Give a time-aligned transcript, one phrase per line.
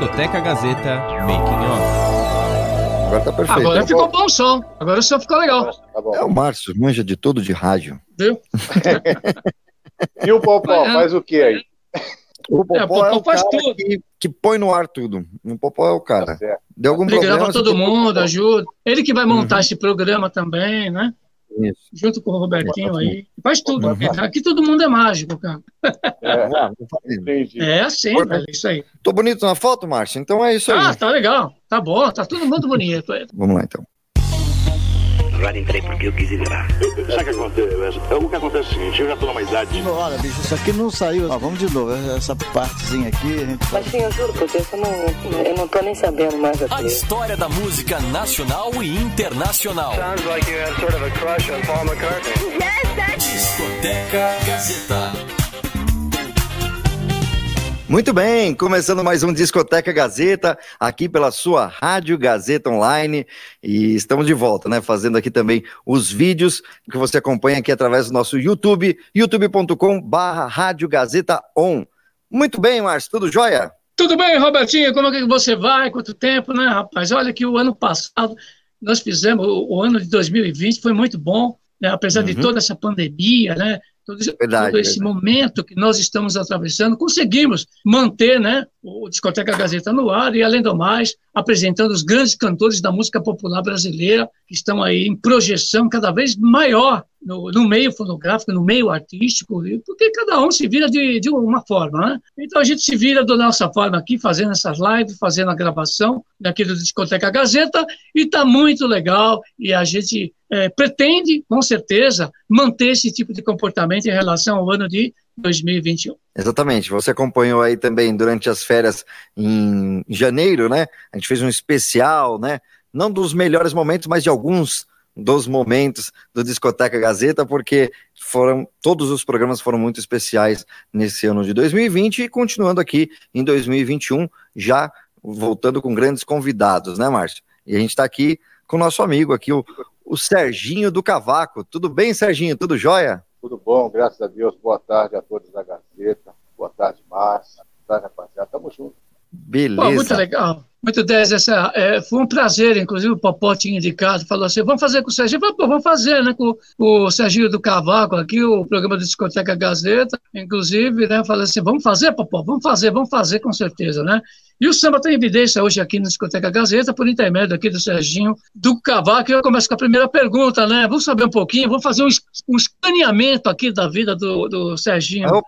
[0.00, 1.84] Discoteca Gazeta Making Off.
[3.06, 3.60] Agora tá perfeito.
[3.60, 4.64] Agora ficou bom o som.
[4.80, 5.70] Agora o som ficou legal.
[5.74, 8.00] Tá é o Márcio, manja de tudo de rádio.
[8.18, 8.40] Viu?
[10.24, 10.92] e o Popó, é.
[10.94, 11.62] faz o que aí?
[12.48, 13.74] O Popó, é, o Popó é o faz tudo.
[13.74, 15.26] Que, que, põe no ar tudo.
[15.44, 16.38] O Popó é o cara.
[16.38, 17.34] Tá Deu algum Ele problema.
[17.34, 18.64] Ele grava todo mundo, ajuda.
[18.86, 19.60] Ele que vai montar uhum.
[19.60, 21.12] esse programa também, né?
[21.58, 21.80] Isso.
[21.92, 23.26] Junto com o Robertinho aí.
[23.42, 23.88] Faz tudo.
[24.18, 25.60] Aqui todo mundo é mágico, cara.
[26.22, 26.48] É,
[27.58, 28.84] é assim, velho, isso aí.
[29.02, 30.20] Tô bonito na foto, Márcio?
[30.20, 30.78] Então é isso aí.
[30.78, 31.52] Ah, tá legal.
[31.68, 33.12] Tá bom, tá todo mundo bonito.
[33.34, 33.84] Vamos lá, então
[35.40, 36.68] agora entrei porque eu quis entrar.
[36.70, 37.98] Sabe o que acontece?
[38.14, 39.82] O que acontece é o seguinte, eu já tô numa idade.
[39.86, 41.30] Olha, bicho, isso aqui não saiu.
[41.30, 43.38] Ó, vamos de novo, essa partezinha aqui.
[43.38, 43.72] Gente...
[43.72, 46.82] Mas sim, eu juro por Deus, eu não, eu não tô nem sabendo mais A
[46.82, 49.94] história da música nacional e internacional.
[49.94, 52.30] Sounds like you had sort of a crush on Paul McCartney.
[52.54, 53.26] Yes, that's...
[53.30, 55.29] Discoteca Gazeta.
[57.90, 63.26] Muito bem, começando mais um Discoteca Gazeta, aqui pela sua Rádio Gazeta Online,
[63.60, 68.06] e estamos de volta, né, fazendo aqui também os vídeos que você acompanha aqui através
[68.06, 71.84] do nosso YouTube, youtube.com barra Rádio Gazeta On.
[72.30, 73.72] Muito bem, Márcio, tudo jóia?
[73.96, 75.90] Tudo bem, Robertinho, como é que você vai?
[75.90, 77.10] Quanto tempo, né, rapaz?
[77.10, 78.36] Olha que o ano passado
[78.80, 82.26] nós fizemos, o, ano de 2020 foi muito bom, né, apesar uhum.
[82.26, 83.80] de toda essa pandemia, né,
[84.16, 85.14] verdade, todo esse verdade.
[85.14, 90.62] momento que nós estamos atravessando, conseguimos manter né, o Discoteca Gazeta no ar e, além
[90.62, 95.88] do mais, apresentando os grandes cantores da música popular brasileira que estão aí em projeção
[95.88, 100.88] cada vez maior no, no, meio fonográfico, no meio artístico, porque cada um se vira
[100.88, 102.18] de, de uma forma, né?
[102.38, 106.24] Então a gente se vira da nossa forma aqui, fazendo essas lives, fazendo a gravação
[106.38, 112.30] daqui do Discoteca Gazeta, e está muito legal, e a gente é, pretende, com certeza,
[112.48, 116.14] manter esse tipo de comportamento em relação ao ano de 2021.
[116.36, 119.04] Exatamente, você acompanhou aí também durante as férias
[119.36, 120.86] em janeiro, né?
[121.12, 122.60] A gente fez um especial, né?
[122.92, 129.10] Não dos melhores momentos, mas de alguns dos momentos do Discoteca Gazeta, porque foram todos
[129.10, 134.90] os programas foram muito especiais nesse ano de 2020 e continuando aqui em 2021, já
[135.22, 137.42] voltando com grandes convidados, né, Márcio?
[137.66, 139.64] E a gente está aqui com o nosso amigo aqui, o,
[140.04, 141.64] o Serginho do Cavaco.
[141.64, 142.56] Tudo bem, Serginho?
[142.56, 143.24] Tudo jóia?
[143.40, 144.56] Tudo bom, graças a Deus.
[144.62, 146.32] Boa tarde a todos da Gazeta.
[146.56, 147.62] Boa tarde, Márcio.
[147.86, 148.48] Boa tarde, rapaziada.
[148.50, 148.94] Tamo junto.
[149.32, 149.82] Beleza.
[149.82, 150.64] Pô, muito legal.
[150.82, 154.80] Muito 10, essa, é, foi um prazer, inclusive o Popó tinha indicado, falou assim, vamos
[154.80, 158.42] fazer com o Serginho, falei, vamos fazer, né, com, com, o Serginho do Cavaco aqui,
[158.42, 163.10] o programa da Discoteca Gazeta, inclusive, né, falei assim, vamos fazer, Popó, vamos fazer, vamos
[163.10, 164.22] fazer com certeza, né,
[164.60, 168.36] e o samba tem evidência hoje aqui na Discoteca Gazeta, por intermédio aqui do Serginho
[168.54, 169.32] do Cavaco.
[169.32, 170.86] Eu começo com a primeira pergunta, né?
[170.86, 172.08] Vamos saber um pouquinho, vamos fazer um,
[172.46, 175.42] um escaneamento aqui da vida do, do Serginho do,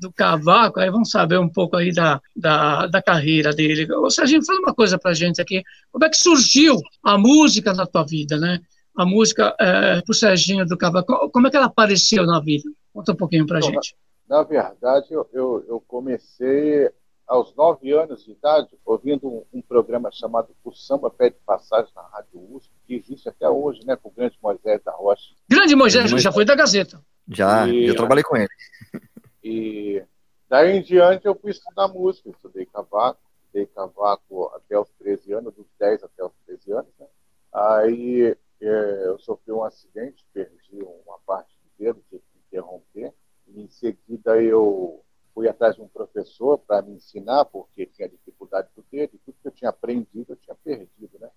[0.00, 3.92] do, Cavaco, aí vamos saber um pouco aí da, da, da carreira dele.
[3.92, 5.62] Ô, Serginho, fala uma coisa pra gente aqui.
[5.90, 8.60] Como é que surgiu a música na tua vida, né?
[8.96, 12.68] A música é, pro Serginho do Cavaco, como é que ela apareceu na vida?
[12.92, 13.94] Conta um pouquinho pra então, gente.
[14.28, 16.90] Na, na verdade, eu, eu, eu comecei
[17.30, 22.02] aos nove anos de idade, ouvindo um, um, programa chamado O Samba Pede Passagem na
[22.02, 25.32] Rádio USP, que existe até hoje, né, com o grande Moisés da Rocha.
[25.48, 27.00] Grande Moisés, já foi da Gazeta.
[27.28, 28.48] Já, e, eu trabalhei com ele.
[29.42, 30.04] E
[30.50, 33.18] daí em diante eu fui estudar música, estudei cavaco,
[33.50, 37.06] estudei cavaco até os 13 anos, dos 10 até os 13 anos, né?
[37.52, 43.12] Aí é, eu sofri um acidente, perdi uma parte do dedo, tive que interromper,
[43.48, 48.68] e em seguida eu fui atrás de um professor para me ensinar, porque tinha dificuldade
[48.76, 51.30] do dedo, e tudo que eu tinha aprendido eu tinha perdido, né?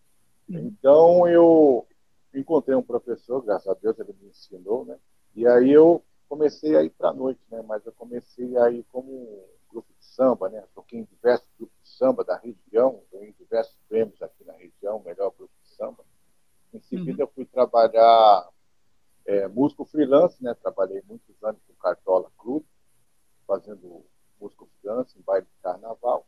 [0.50, 0.60] Uhum.
[0.60, 1.88] Então eu
[2.34, 4.98] encontrei um professor, graças a Deus ele me ensinou, né?
[5.36, 7.64] E aí eu comecei a ir para a noite, né?
[7.64, 10.64] Mas eu comecei a ir como um grupo de samba, né?
[10.74, 15.32] Toquei em diversos grupos de samba da região, ganhei diversos prêmios aqui na região, melhor
[15.38, 16.04] grupo de samba.
[16.74, 17.30] Em seguida uhum.
[17.30, 17.46] eu fui
[18.04, 18.50] trabalhar
[19.26, 20.54] é, músico freelance, né?
[20.62, 22.66] Trabalhei muitos anos com Cartola Clube
[23.48, 24.04] fazendo
[24.40, 26.28] música dança em baile de carnaval.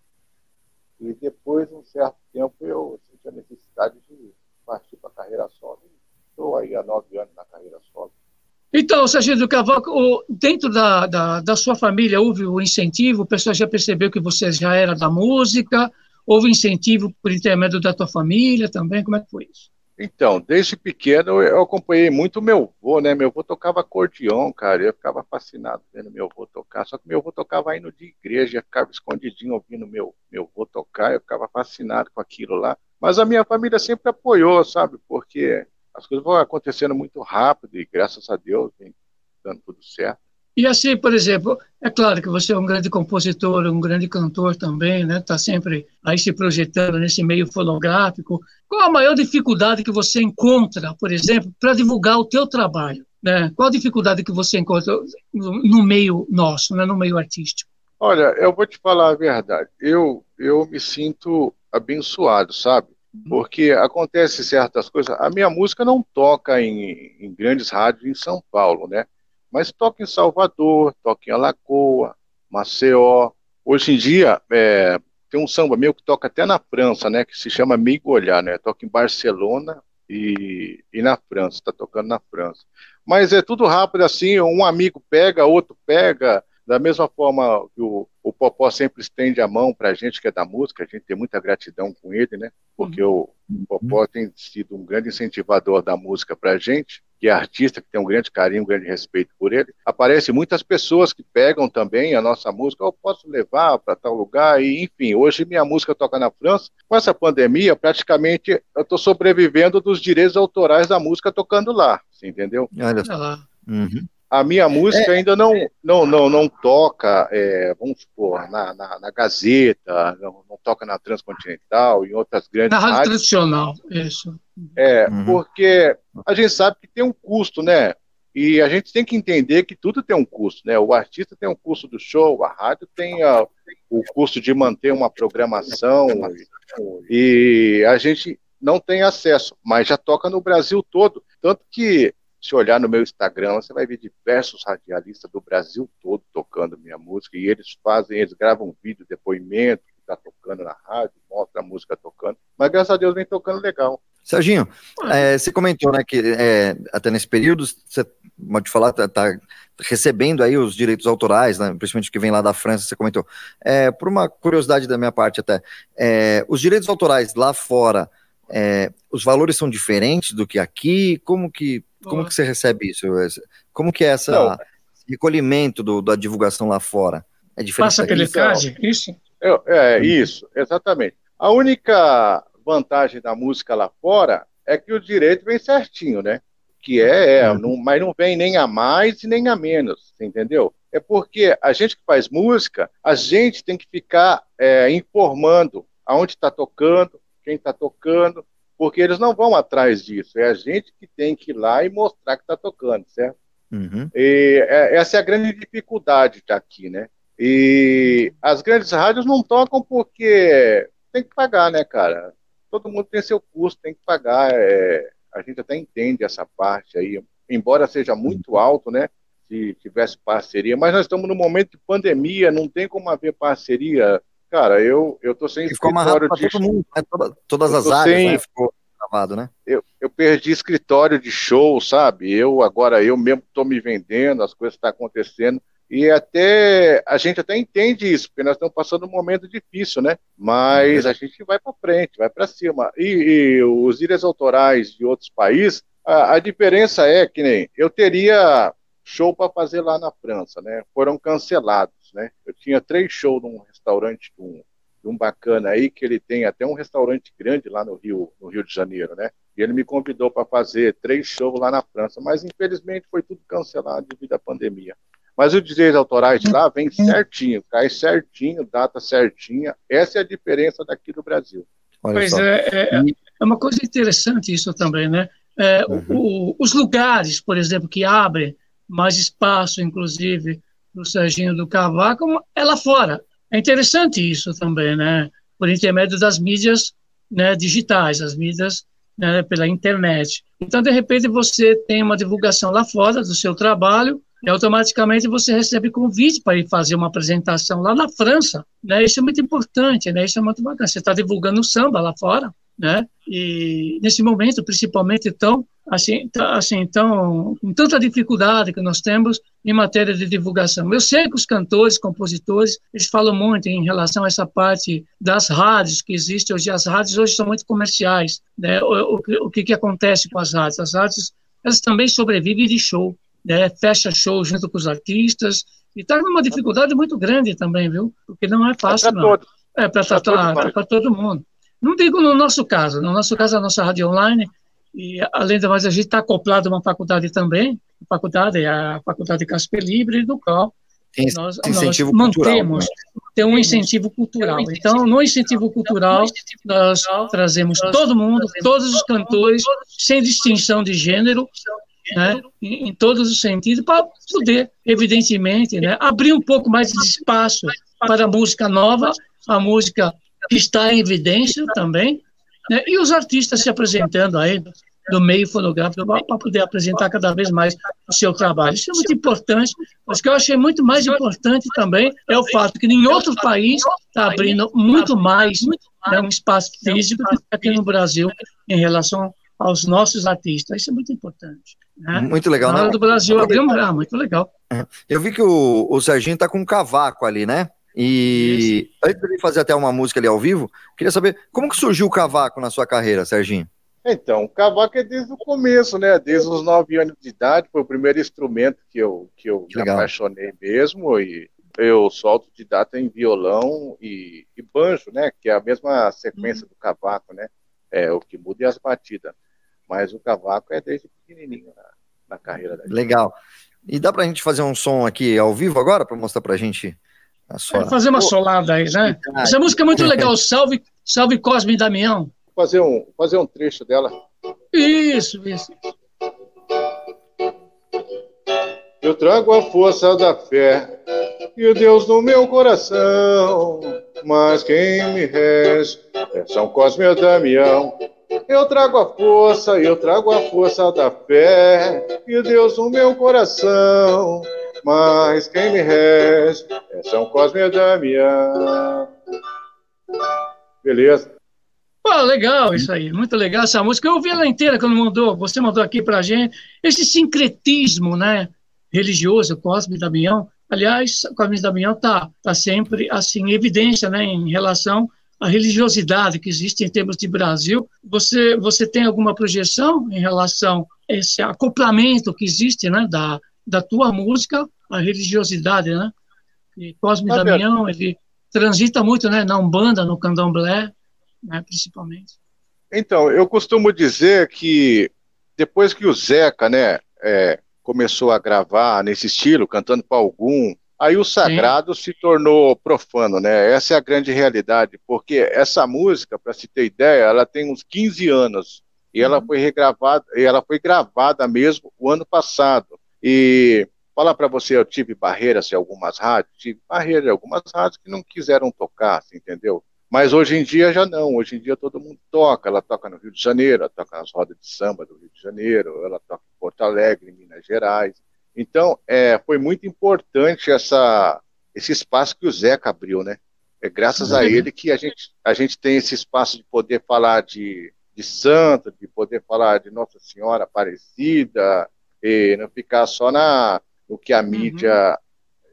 [0.99, 4.31] E depois, um certo tempo, eu senti a necessidade de
[4.65, 5.81] partir para a carreira solo.
[6.29, 8.11] Estou aí há nove anos na carreira solo.
[8.73, 13.23] Então, Sargento do Cavaco, dentro da, da, da, sua família houve o incentivo?
[13.23, 15.91] O pessoal já percebeu que você já era da música?
[16.25, 19.03] Houve incentivo por intermédio da tua família também?
[19.03, 19.44] Como é que foi?
[20.15, 23.13] Então, desde pequeno eu acompanhei muito meu avô, né?
[23.13, 24.81] Meu avô tocava acordeon, cara.
[24.81, 26.85] Eu ficava fascinado vendo meu avô tocar.
[26.85, 31.13] Só que meu avô tocava indo de igreja, ficava escondidinho ouvindo meu, meu avô tocar.
[31.13, 32.77] Eu ficava fascinado com aquilo lá.
[32.97, 34.97] Mas a minha família sempre apoiou, sabe?
[35.05, 38.95] Porque as coisas vão acontecendo muito rápido e graças a Deus vem
[39.43, 40.24] dando tudo certo.
[40.57, 44.55] E assim, por exemplo, é claro que você é um grande compositor, um grande cantor
[44.55, 45.17] também, né?
[45.17, 48.39] Está sempre aí se projetando nesse meio fonográfico.
[48.67, 53.05] Qual a maior dificuldade que você encontra, por exemplo, para divulgar o teu trabalho?
[53.21, 53.51] Né?
[53.55, 54.97] Qual a dificuldade que você encontra
[55.33, 56.85] no, meio nosso, né?
[56.85, 57.69] no meio artístico?
[57.99, 59.67] Olha, eu vou te falar a verdade.
[59.79, 62.87] Eu, eu me sinto abençoado, sabe?
[63.13, 63.23] Uhum.
[63.27, 65.15] Porque acontece certas coisas.
[65.19, 69.05] A minha música não toca em, em grandes rádios em São Paulo, né?
[69.55, 72.13] Mas toca em Salvador, toca em Alagoa,
[72.49, 73.31] Maceió.
[73.63, 74.99] Hoje em dia, é,
[75.29, 78.57] tem um samba meu que toca até na França, né, que se chama Migolhar, né,
[78.57, 82.65] toca em Barcelona e, e na França, está tocando na França.
[83.05, 88.09] Mas é tudo rápido assim, um amigo pega, outro pega, da mesma forma que o,
[88.21, 91.05] o Popó sempre estende a mão para a gente que é da música, a gente
[91.05, 92.51] tem muita gratidão com ele, né?
[92.75, 93.29] Porque uhum.
[93.49, 97.31] o, o Popó tem sido um grande incentivador da música para a gente que é
[97.31, 99.73] artista, que tem um grande carinho, um grande respeito por ele.
[99.83, 104.61] Aparecem muitas pessoas que pegam também a nossa música, eu posso levar para tal lugar,
[104.61, 106.69] e enfim, hoje minha música toca na França.
[106.87, 112.27] Com essa pandemia, praticamente eu estou sobrevivendo dos direitos autorais da música tocando lá, você
[112.27, 112.69] entendeu?
[112.79, 113.39] Olha só.
[113.67, 118.73] Uhum a minha música é, ainda não, não, não, não toca, é, vamos supor, na,
[118.73, 123.09] na, na Gazeta, não, não, toca na Transcontinental, em outras grandes Na rádio rádios.
[123.09, 124.39] tradicional, isso.
[124.75, 125.25] É, uhum.
[125.25, 125.95] porque
[126.25, 127.93] a gente sabe que tem um custo, né?
[128.33, 130.77] E a gente tem que entender que tudo tem um custo, né?
[130.77, 133.47] O artista tem um custo do show, a rádio tem a,
[133.89, 136.07] o custo de manter uma programação,
[137.09, 141.23] e, e a gente não tem acesso, mas já toca no Brasil todo.
[141.41, 142.13] Tanto que
[142.45, 146.97] se olhar no meu Instagram, você vai ver diversos radialistas do Brasil todo tocando minha
[146.97, 151.61] música, e eles fazem, eles gravam um vídeo, depoimento, que está tocando na rádio, mostra
[151.61, 153.99] a música tocando, mas graças a Deus vem tocando legal.
[154.23, 154.67] Serginho,
[155.11, 158.05] é, você comentou, né, que é, até nesse período, você
[158.51, 159.35] pode falar, tá, tá,
[159.81, 163.25] recebendo aí os direitos autorais, né, principalmente que vem lá da França, você comentou.
[163.63, 165.63] É, por uma curiosidade da minha parte até,
[165.97, 168.09] é, os direitos autorais lá fora,
[168.49, 171.19] é, os valores são diferentes do que aqui?
[171.23, 173.07] Como que como que você recebe isso?
[173.73, 174.31] Como que é esse
[175.07, 177.25] recolhimento do, da divulgação lá fora?
[177.55, 179.15] É diferente Passa pelo CAD, isso?
[179.41, 181.15] É, é, isso, exatamente.
[181.37, 186.41] A única vantagem da música lá fora é que o direito vem certinho, né?
[186.81, 187.59] Que é, é uhum.
[187.59, 190.73] não, mas não vem nem a mais e nem a menos, entendeu?
[190.91, 196.33] É porque a gente que faz música, a gente tem que ficar é, informando aonde
[196.33, 198.45] está tocando, quem está tocando,
[198.77, 200.37] porque eles não vão atrás disso.
[200.37, 203.37] É a gente que tem que ir lá e mostrar que está tocando, certo?
[203.71, 204.09] Uhum.
[204.13, 207.07] E é, essa é a grande dificuldade aqui, né?
[207.37, 212.33] E as grandes rádios não tocam porque tem que pagar, né, cara?
[212.71, 214.51] Todo mundo tem seu custo, tem que pagar.
[214.53, 219.09] É, a gente até entende essa parte aí, embora seja muito alto, né?
[219.47, 224.21] Se tivesse parceria, mas nós estamos num momento de pandemia, não tem como haver parceria
[224.55, 226.49] Cara, eu, eu tô sem ficou escritório de...
[226.49, 227.03] todo mundo, né?
[227.11, 228.31] Toda, todas as áreas, sem...
[228.31, 228.39] né?
[228.39, 229.49] Ficou gravado, né?
[229.67, 232.31] Eu, eu perdi escritório de show, sabe?
[232.31, 235.61] Eu agora, eu mesmo tô me vendendo, as coisas estão tá acontecendo.
[235.89, 240.17] E até a gente até entende isso, porque nós estamos passando um momento difícil, né?
[240.37, 241.11] Mas uhum.
[241.11, 242.89] a gente vai para frente, vai para cima.
[242.95, 247.89] E, e, os direitos autorais de outros países, a, a diferença é que nem eu
[247.89, 248.73] teria
[249.03, 250.81] show para fazer lá na França, né?
[250.93, 252.31] Foram cancelados, né?
[252.45, 254.63] Eu tinha três shows num restaurante de um,
[255.03, 258.47] de um bacana aí, que ele tem até um restaurante grande lá no Rio, no
[258.47, 259.29] Rio de Janeiro, né?
[259.55, 263.41] E ele me convidou para fazer três shows lá na França, mas infelizmente foi tudo
[263.47, 264.95] cancelado devido à pandemia.
[265.37, 269.75] Mas o direitos autorais de lá vem certinho, cai certinho, data certinha.
[269.89, 271.67] Essa é a diferença daqui do Brasil.
[272.01, 275.27] Olha pois é, é, é, uma coisa interessante isso também, né?
[275.57, 276.05] É, uhum.
[276.09, 278.55] o, os lugares, por exemplo, que abrem
[278.87, 280.61] mais espaço, inclusive,
[280.95, 282.25] para o Serginho do Cavaco,
[282.55, 283.21] é lá fora.
[283.51, 285.29] É interessante isso também, né?
[285.59, 286.93] Por intermédio das mídias
[287.29, 288.85] né, digitais, as mídias
[289.17, 290.43] né, pela internet.
[290.59, 295.53] Então, de repente, você tem uma divulgação lá fora do seu trabalho e automaticamente você
[295.53, 298.65] recebe convite para ir fazer uma apresentação lá na França.
[298.83, 299.03] Né?
[299.03, 300.25] Isso é muito importante, né?
[300.25, 300.87] isso é muito bacana.
[300.87, 303.07] Você está divulgando o samba lá fora, né?
[303.27, 309.39] E nesse momento, principalmente, então, assim, tá, assim, então, com tanta dificuldade que nós temos
[309.63, 310.93] em matéria de divulgação.
[310.93, 315.47] Eu sei que os cantores, compositores, eles falam muito em relação a essa parte das
[315.47, 316.69] rádios que existem hoje.
[316.69, 318.81] As rádios hoje são muito comerciais, né?
[318.83, 320.79] O, o, o que, que acontece com as rádios?
[320.79, 323.69] As rádios, elas também sobrevivem de show, né?
[323.69, 325.63] Fecha show junto com os artistas
[325.95, 328.13] e está numa dificuldade muito grande também, viu?
[328.25, 329.21] Porque não é fácil, é não.
[329.21, 329.47] Todos.
[329.77, 331.45] É para todo, todo mundo.
[331.81, 334.47] Não digo no nosso caso, no nosso caso, a nossa rádio online,
[334.93, 338.67] E, além do mais, a gente está acoplado a uma faculdade também, a faculdade é
[338.67, 340.73] a Faculdade Casper Libre, do qual
[341.13, 343.21] tem nós, incentivo nós cultural, mantemos, né?
[343.33, 344.59] tem um incentivo cultural.
[344.71, 346.25] Então, no incentivo cultural,
[346.63, 351.47] nós trazemos todo mundo, todos os cantores, sem distinção de gênero,
[352.13, 357.67] né, em, todos os sentidos, para poder, evidentemente, né, abrir um pouco mais de espaço
[357.99, 359.11] para a música nova,
[359.47, 360.13] a música
[360.49, 362.21] que está em evidência também,
[362.69, 364.61] né, e os artistas se apresentando aí
[365.09, 367.75] do meio fonográfico para poder apresentar cada vez mais
[368.07, 368.73] o seu trabalho.
[368.73, 369.71] Isso é muito importante,
[370.05, 373.35] mas o que eu achei muito mais importante também é o fato que em outros
[373.35, 375.61] países está abrindo muito mais
[376.07, 378.29] né, um espaço físico do que aqui no Brasil
[378.67, 380.81] em relação aos nossos artistas.
[380.81, 381.77] Isso é muito importante.
[381.97, 382.19] Né?
[382.21, 382.83] Muito legal, Na né?
[382.83, 383.69] hora do Brasil abriu.
[383.71, 384.51] Ah, muito legal.
[385.07, 387.69] Eu vi que o, o Serginho tá com um cavaco ali, né?
[387.95, 391.77] E antes de ele fazer até uma música ali ao vivo, queria saber como que
[391.77, 393.67] surgiu o cavaco na sua carreira, Serginho?
[394.05, 396.19] Então, o cavaco é desde o começo, né?
[396.19, 399.77] Desde os nove anos de idade, foi o primeiro instrumento que eu, que eu Que
[399.77, 399.95] me legal.
[399.97, 401.17] apaixonei mesmo.
[401.19, 405.31] E eu sou autodidata em violão e, e banjo, né?
[405.41, 407.47] Que é a mesma sequência do cavaco, né?
[407.89, 409.33] É, o que muda é as batidas.
[409.87, 411.83] Mas o cavaco é desde pequenininho na,
[412.29, 412.93] na carreira da gente.
[412.93, 413.33] Legal.
[413.87, 416.97] E dá pra gente fazer um som aqui ao vivo agora para mostrar pra gente
[417.47, 417.81] a sua.
[417.81, 419.17] É, fazer uma solada aí, né?
[419.37, 420.35] Essa música é muito legal.
[420.35, 422.31] Salve, salve Cosme e Damião.
[422.55, 424.11] Fazer um, fazer um trecho dela.
[424.73, 425.71] Isso, isso.
[429.01, 430.99] Eu trago a força da fé
[431.55, 433.79] e o Deus no meu coração.
[434.23, 435.99] Mas quem me rege
[436.33, 437.95] é São Cosme e Damião.
[438.47, 444.43] Eu trago a força, eu trago a força da fé e Deus no meu coração.
[444.83, 449.07] Mas quem me rege é São Cosme e Damião.
[450.83, 451.33] Beleza.
[452.03, 454.07] Pô, legal isso aí, muito legal essa música.
[454.07, 456.55] Eu ouvi ela inteira quando mandou, você mandou aqui pra gente.
[456.83, 458.49] Esse sincretismo, né,
[458.93, 460.47] religioso, Cosme e Damião.
[460.69, 465.09] Aliás, Cosme e Damião tá, tá sempre assim em evidência, né, em relação
[465.45, 467.87] à religiosidade que existe em termos de Brasil.
[468.03, 473.81] Você você tem alguma projeção em relação a esse acoplamento que existe, né, da da
[473.81, 476.11] tua música à religiosidade, né?
[476.77, 478.17] E Cosme Damião, ele
[478.51, 480.91] transita muito, né, na Umbanda, no Candomblé,
[481.43, 482.35] né, principalmente.
[482.91, 485.09] Então, eu costumo dizer que
[485.57, 491.17] depois que o Zeca, né, é, começou a gravar nesse estilo, cantando para algum, aí
[491.17, 493.71] o sagrado se tornou profano, né?
[493.71, 497.83] Essa é a grande realidade, porque essa música, para se ter ideia, ela tem uns
[497.83, 498.83] 15 anos
[499.13, 502.99] e ela foi regravada, e ela foi gravada mesmo o ano passado.
[503.23, 507.97] E falar para você, eu tive barreiras em algumas rádios, tive barreiras em algumas rádios
[507.97, 509.83] que não quiseram tocar, você entendeu?
[510.09, 513.17] Mas hoje em dia já não, hoje em dia todo mundo toca, ela toca no
[513.17, 516.43] Rio de Janeiro, ela toca nas rodas de samba do Rio de Janeiro, ela toca
[516.43, 518.15] em Porto Alegre, em Minas Gerais.
[518.55, 521.41] Então, é, foi muito importante essa,
[521.73, 523.37] esse espaço que o Zeca abriu, né?
[523.81, 527.41] É graças a ele que a gente, a gente tem esse espaço de poder falar
[527.41, 531.89] de, de santo, de poder falar de Nossa Senhora Aparecida,
[532.23, 535.19] e não ficar só na, no que a mídia,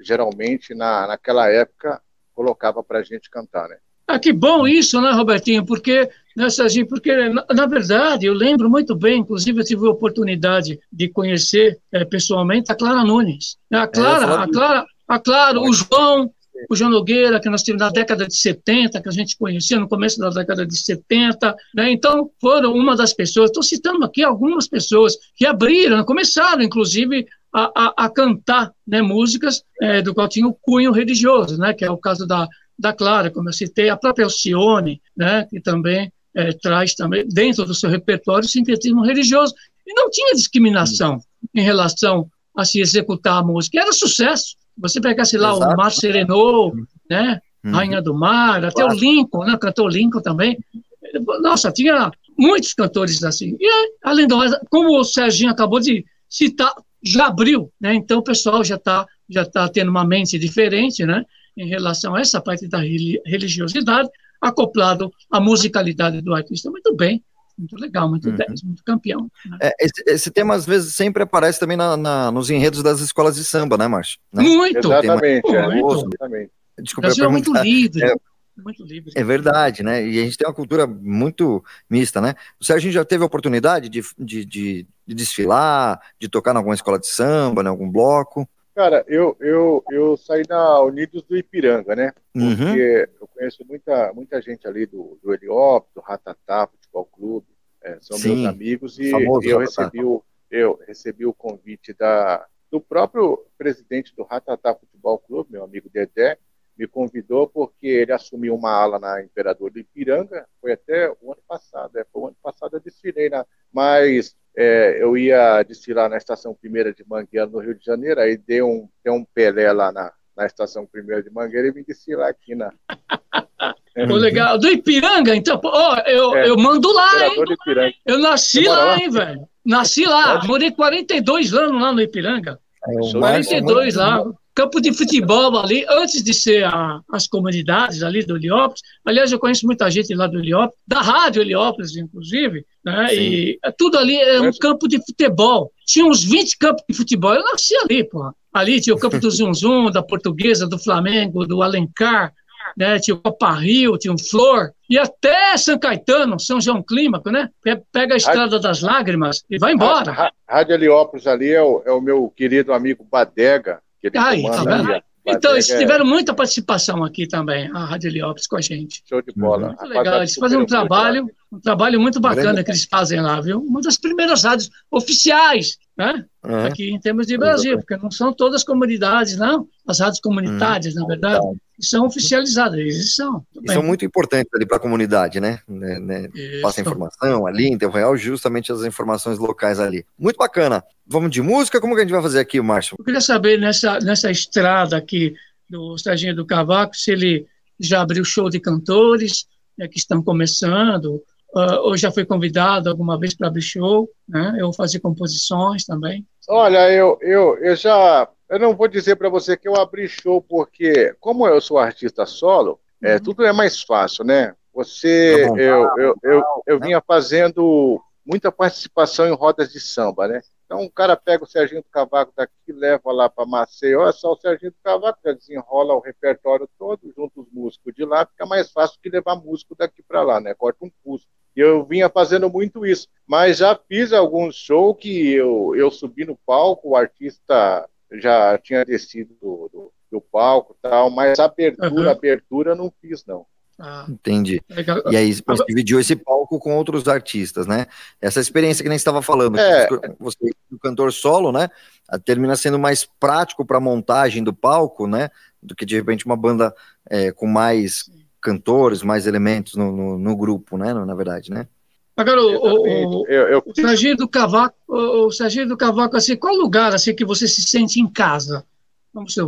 [0.00, 2.02] geralmente, na, naquela época,
[2.34, 3.78] colocava para a gente cantar, né?
[4.12, 5.64] Ah, que bom isso, né, Robertinho?
[5.64, 6.06] Porque,
[6.50, 11.08] Serginho, porque na, na verdade eu lembro muito bem, inclusive eu tive a oportunidade de
[11.08, 13.56] conhecer eh, pessoalmente a Clara Nunes.
[13.72, 16.30] A Clara, a Clara, a Clara, o João,
[16.68, 19.88] o João Nogueira, que nós tivemos na década de 70, que a gente conhecia no
[19.88, 21.90] começo da década de 70, né?
[21.90, 27.70] Então, foram uma das pessoas, estou citando aqui algumas pessoas que abriram, começaram, inclusive, a,
[27.74, 31.72] a, a cantar né, músicas eh, do qual tinha o cunho religioso, né?
[31.72, 32.46] Que é o caso da
[32.82, 37.64] da Clara, como eu citei, a própria Alcione, né, que também é, traz também dentro
[37.64, 39.54] do seu repertório o sincretismo religioso.
[39.86, 41.18] E não tinha discriminação
[41.54, 43.80] em relação a se executar a música.
[43.80, 44.56] Era sucesso.
[44.76, 45.72] Você pegasse lá Exato.
[45.74, 46.74] o Mar Serenou,
[47.08, 47.70] né, Uhum.
[47.70, 48.96] Rainha do Mar, até Claro.
[48.96, 50.58] o Lincoln, né, cantor Lincoln também.
[51.40, 53.56] Nossa, tinha muitos cantores assim.
[53.60, 53.68] E,
[54.02, 56.74] além do mais, como o Serginho acabou de citar,
[57.04, 57.94] já abriu, né?
[57.94, 61.24] Então o pessoal já está já tá tendo uma mente diferente, né?
[61.56, 64.08] Em relação a essa parte da reli- religiosidade,
[64.40, 66.70] acoplado à musicalidade do artista.
[66.70, 67.22] Muito bem,
[67.58, 68.36] muito legal, muito Uhum.
[68.36, 69.30] 10, muito campeão.
[69.46, 69.58] né?
[69.62, 73.36] É, esse, esse tema às vezes sempre aparece também na, na- nos enredos das escolas
[73.36, 74.18] de samba, né, Márcio?
[74.32, 74.42] Né?
[74.42, 76.06] Muito, Exatamente, é, muito.
[76.08, 76.50] exatamente.
[76.78, 78.14] O Desculpa, eu ia Brasil é muito livre, É.
[78.64, 79.12] muito livre.
[79.14, 80.04] É verdade, né?
[80.08, 82.34] E a gente tem uma cultura muito mista, né?
[82.58, 86.74] O Serginho já teve a oportunidade de, de, de- de desfilar, de tocar em alguma
[86.74, 88.48] escola de samba, em algum bloco.
[88.74, 92.12] Cara, eu, eu, eu saí na Unidos do Ipiranga, né?
[92.34, 92.56] Uhum.
[92.56, 97.46] Porque eu conheço muita, muita gente ali do, do Heliópolis, do Ratatá, Futebol Clube.
[97.82, 102.80] é, são Sim, meus amigos e eu recebi, o, eu recebi o convite da, do
[102.80, 106.38] próprio presidente do Ratatá Futebol Clube, meu amigo Dedé,
[106.76, 111.42] me convidou porque ele assumiu uma ala na Imperador de Ipiranga, foi até o ano
[111.46, 116.16] passado, é, foi o ano passado eu desfilei, na, mas é, eu ia desfilar na
[116.16, 119.90] Estação Primeira de Mangueira, no Rio de Janeiro, aí deu um, deu um Pelé lá
[119.92, 122.72] na, na Estação Primeira de Mangueira e vim desfilar aqui na...
[124.08, 124.58] Pô, legal.
[124.58, 127.44] Do Ipiranga, então, ó, eu, é, eu mando lá, hein?
[128.06, 129.48] Eu nasci lá, lá, hein, velho?
[129.64, 132.58] Nasci lá, morei 42 anos lá no Ipiranga.
[132.88, 138.36] É, 42 lá campo de futebol ali, antes de ser a, as comunidades ali do
[138.36, 138.82] Heliópolis.
[139.04, 143.14] Aliás, eu conheço muita gente lá do Heliópolis, da rádio Heliópolis, inclusive, né?
[143.14, 145.72] E tudo ali é um campo de futebol.
[145.86, 147.34] Tinha uns 20 campos de futebol.
[147.34, 148.32] Eu nasci ali, pô.
[148.52, 152.32] Ali tinha o campo do Zunzum, da Portuguesa, do Flamengo, do Alencar,
[152.76, 152.98] né?
[152.98, 157.48] Tinha o Copa Rio, tinha o Flor, e até São Caetano, São João Clímaco, né?
[157.90, 160.32] Pega a Estrada das Lágrimas e vai embora.
[160.48, 163.80] Rádio Heliópolis ali é o, é o meu querido amigo Badega,
[164.10, 168.56] que ele Ai, tá então, eles tiveram muita participação aqui também, a Rádio Heliópolis com
[168.56, 169.02] a gente.
[169.08, 169.68] Show de bola.
[169.68, 173.60] Muito legal, eles fazem um trabalho, um trabalho muito bacana que eles fazem lá, viu?
[173.60, 176.24] Uma das primeiras rádios oficiais, né?
[176.44, 176.66] Uhum.
[176.66, 179.68] Aqui em termos de Brasil, porque não são todas comunidades, não.
[179.86, 181.02] As rádios comunitárias, uhum.
[181.02, 181.40] na verdade,
[181.80, 183.44] são oficializadas, eles são.
[183.62, 185.60] E são muito importantes ali para a comunidade, né?
[185.68, 186.28] né, né?
[186.60, 190.04] Passa informação ali, em tempo real, justamente as informações locais ali.
[190.18, 190.82] Muito bacana.
[191.06, 191.80] Vamos de música?
[191.80, 192.96] Como que a gente vai fazer aqui, Márcio?
[192.98, 195.34] Eu queria saber, nessa, nessa estrada aqui
[195.70, 197.46] do Serginho do Cavaco, se ele
[197.78, 199.46] já abriu show de cantores
[199.78, 201.22] né, que estão começando,
[201.54, 204.56] uh, ou já foi convidado alguma vez para abrir show, né?
[204.58, 206.26] Eu vou fazer composições também.
[206.48, 210.42] Olha, eu, eu, eu já eu não vou dizer para você que eu abri show,
[210.42, 213.22] porque, como eu sou artista solo, é, uhum.
[213.22, 214.54] tudo é mais fácil, né?
[214.74, 220.42] Você, tá eu, eu, eu, eu vinha fazendo muita participação em rodas de samba, né?
[220.66, 224.32] Então o cara pega o Serginho do Cavaco daqui, leva lá para Maceió, é só
[224.32, 228.44] o Serginho do Cavaco já desenrola o repertório todo, junto os músicos de lá, fica
[228.44, 230.52] mais fácil que levar músico daqui para lá, né?
[230.52, 231.28] Corta um custo.
[231.56, 233.08] E eu vinha fazendo muito isso.
[233.26, 238.84] Mas já fiz alguns shows que eu, eu subi no palco, o artista já tinha
[238.84, 242.10] descido do, do, do palco tal, mas abertura, uhum.
[242.10, 243.46] abertura não fiz, não.
[243.78, 244.62] Ah, Entendi.
[244.68, 245.02] Legal.
[245.10, 247.86] E aí você dividiu esse palco com outros artistas, né?
[248.20, 249.88] Essa experiência que nem estava falando, é.
[250.20, 251.68] você o cantor solo, né?
[252.24, 255.30] Termina sendo mais prático para a montagem do palco, né?
[255.60, 256.74] Do que de repente uma banda
[257.08, 258.10] é, com mais
[258.42, 260.92] cantores, mais elementos no, no, no grupo, né?
[260.92, 261.66] Na verdade, né?
[262.16, 263.62] Agora, o, o, eu, eu...
[263.64, 267.48] o Serginho do Cavaco, o, o Serginho do Cavaco, assim, qual lugar assim que você
[267.48, 268.64] se sente em casa?
[269.14, 269.44] Vamos ver,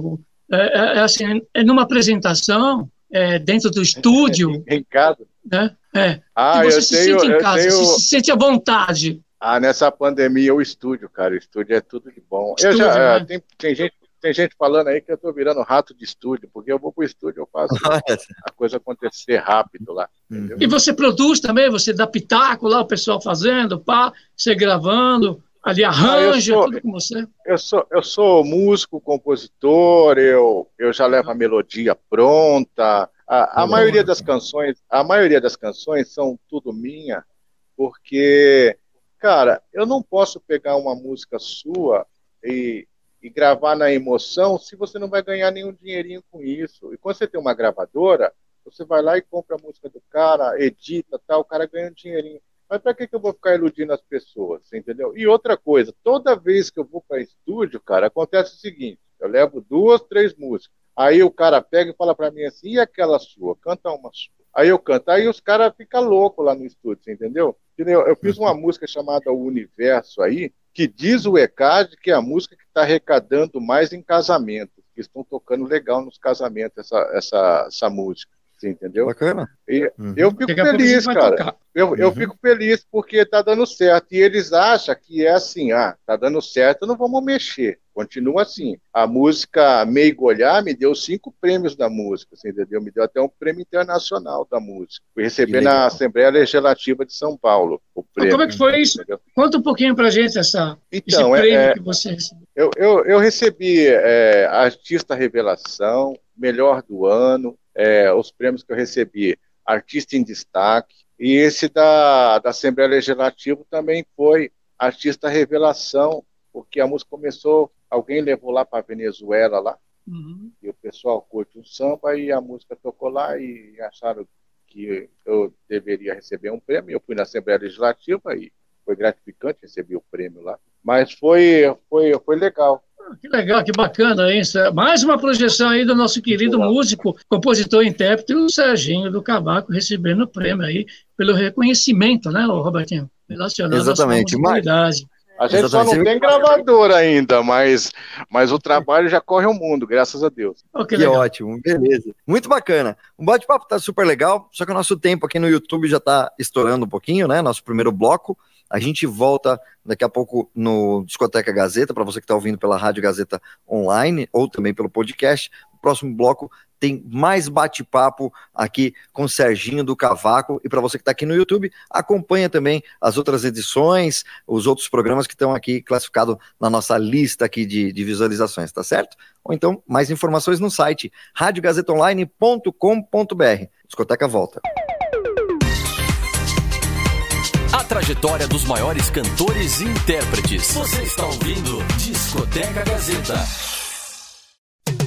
[0.51, 4.65] é, é, é, assim, é numa apresentação, é dentro do estúdio.
[4.69, 5.25] em casa?
[5.45, 5.77] Né?
[5.95, 6.21] É.
[6.35, 7.85] Ah, você eu se tenho, sente em casa, tenho...
[7.85, 9.21] se sente à vontade.
[9.39, 12.55] Ah, nessa pandemia o estúdio, cara, o estúdio é tudo de bom.
[12.57, 13.25] Estúdio, eu já, né?
[13.27, 16.73] tem, tem gente tem gente falando aí que eu estou virando rato de estúdio, porque
[16.73, 17.75] eu vou para o estúdio, eu faço
[18.43, 20.09] a coisa acontecer rápido lá.
[20.31, 20.57] Entendeu?
[20.59, 25.85] E você produz também, você dá pitaco lá, o pessoal fazendo, pá, você gravando, ali
[25.85, 27.27] arranja, ah, sou, tudo com você.
[27.45, 33.11] Eu sou, eu sou músico, compositor, eu, eu já levo a melodia pronta.
[33.29, 37.23] A, a maioria das canções, a maioria das canções são tudo minha,
[37.77, 38.75] porque,
[39.19, 42.07] cara, eu não posso pegar uma música sua
[42.43, 42.89] e,
[43.25, 46.93] e gravar na emoção se você não vai ganhar nenhum dinheirinho com isso.
[46.93, 48.31] E quando você tem uma gravadora,
[48.63, 51.95] você vai lá e compra a música do cara, edita, tal, o cara ganha um
[51.95, 52.39] dinheirinho.
[52.69, 55.17] Mas para que, que eu vou ficar iludindo as pessoas, entendeu?
[55.17, 59.29] E outra coisa, toda vez que eu vou para estúdio, cara, acontece o seguinte: eu
[59.29, 60.77] levo duas, três músicas.
[60.95, 63.57] Aí o cara pega e fala para mim assim: e aquela sua?
[63.57, 64.35] Canta uma sua.
[64.55, 65.09] Aí eu canto.
[65.09, 67.57] Aí os caras ficam loucos lá no estúdio, entendeu?
[67.79, 72.21] Eu fiz uma música chamada O Universo aí, que diz o ECAD que é a
[72.21, 77.65] música que está arrecadando mais em casamentos, que estão tocando legal nos casamentos essa, essa,
[77.69, 78.33] essa música.
[78.57, 79.07] Você entendeu?
[79.07, 79.49] Bacana.
[79.69, 80.15] E uhum.
[80.17, 81.55] Eu fico feliz, cara.
[81.75, 82.15] Eu, eu uhum.
[82.15, 84.13] fico feliz porque tá dando certo.
[84.13, 87.79] E eles acham que é assim, ah, tá dando certo, não vamos mexer.
[87.93, 88.77] Continua assim.
[88.93, 92.81] A música Meigo Olhar me deu cinco prêmios da música, você entendeu?
[92.81, 95.05] Me deu até um prêmio internacional da música.
[95.15, 98.33] Fui receber na Assembleia Legislativa de São Paulo o prêmio.
[98.33, 99.01] Como é que foi isso?
[99.01, 99.21] Entendeu?
[99.35, 102.45] Conta um pouquinho pra gente essa, então, esse prêmio é, que você recebeu.
[102.55, 108.77] Eu, eu, eu recebi é, Artista Revelação, Melhor do Ano, é, os prêmios que eu
[108.77, 116.81] recebi, Artista em Destaque, e esse da, da Assembleia Legislativa também foi Artista Revelação, porque
[116.81, 120.51] a música começou, alguém levou lá para Venezuela lá, uhum.
[120.63, 124.27] e o pessoal curte o samba, e a música tocou lá, e acharam
[124.67, 126.91] que eu deveria receber um prêmio.
[126.91, 128.53] Eu fui na Assembleia Legislativa e
[128.85, 130.59] foi gratificante receber o prêmio lá.
[130.83, 132.85] Mas foi, foi, foi legal.
[133.21, 134.59] Que legal, que bacana isso.
[134.75, 139.73] Mais uma projeção aí do nosso querido músico, compositor e intérprete, o Serginho do Cavaco,
[139.73, 140.87] recebendo o prêmio aí
[141.17, 143.11] pelo reconhecimento, né, Robertinho?
[143.29, 144.37] Relacionado Exatamente.
[144.37, 145.91] à sua a gente Exatamente.
[145.91, 147.91] só não tem gravador ainda, mas,
[148.31, 150.65] mas o trabalho já corre o mundo, graças a Deus.
[150.73, 152.15] Oh, que, que ótimo, beleza.
[152.25, 152.97] Muito bacana.
[153.19, 156.31] O bate-papo tá super legal, só que o nosso tempo aqui no YouTube já tá
[156.39, 157.43] estourando um pouquinho, né?
[157.43, 158.39] Nosso primeiro bloco.
[158.71, 162.77] A gente volta daqui a pouco no Discoteca Gazeta, para você que está ouvindo pela
[162.77, 165.51] Rádio Gazeta Online ou também pelo podcast.
[165.73, 166.51] O próximo bloco
[166.85, 170.61] tem mais bate-papo aqui com Serginho do Cavaco.
[170.63, 174.87] E para você que está aqui no YouTube, acompanha também as outras edições, os outros
[174.89, 179.17] programas que estão aqui classificados na nossa lista aqui de, de visualizações, tá certo?
[179.43, 183.65] Ou então, mais informações no site radiogazetaonline.com.br.
[183.87, 184.61] Discoteca volta.
[187.75, 190.71] A trajetória dos maiores cantores e intérpretes.
[190.75, 193.35] Você está ouvindo Discoteca Gazeta.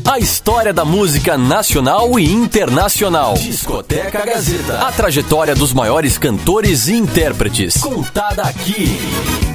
[0.06, 3.36] A história da música nacional e internacional.
[3.36, 4.86] Discoteca Gazeta.
[4.86, 7.78] A trajetória dos maiores cantores e intérpretes.
[7.78, 9.47] Contada aqui.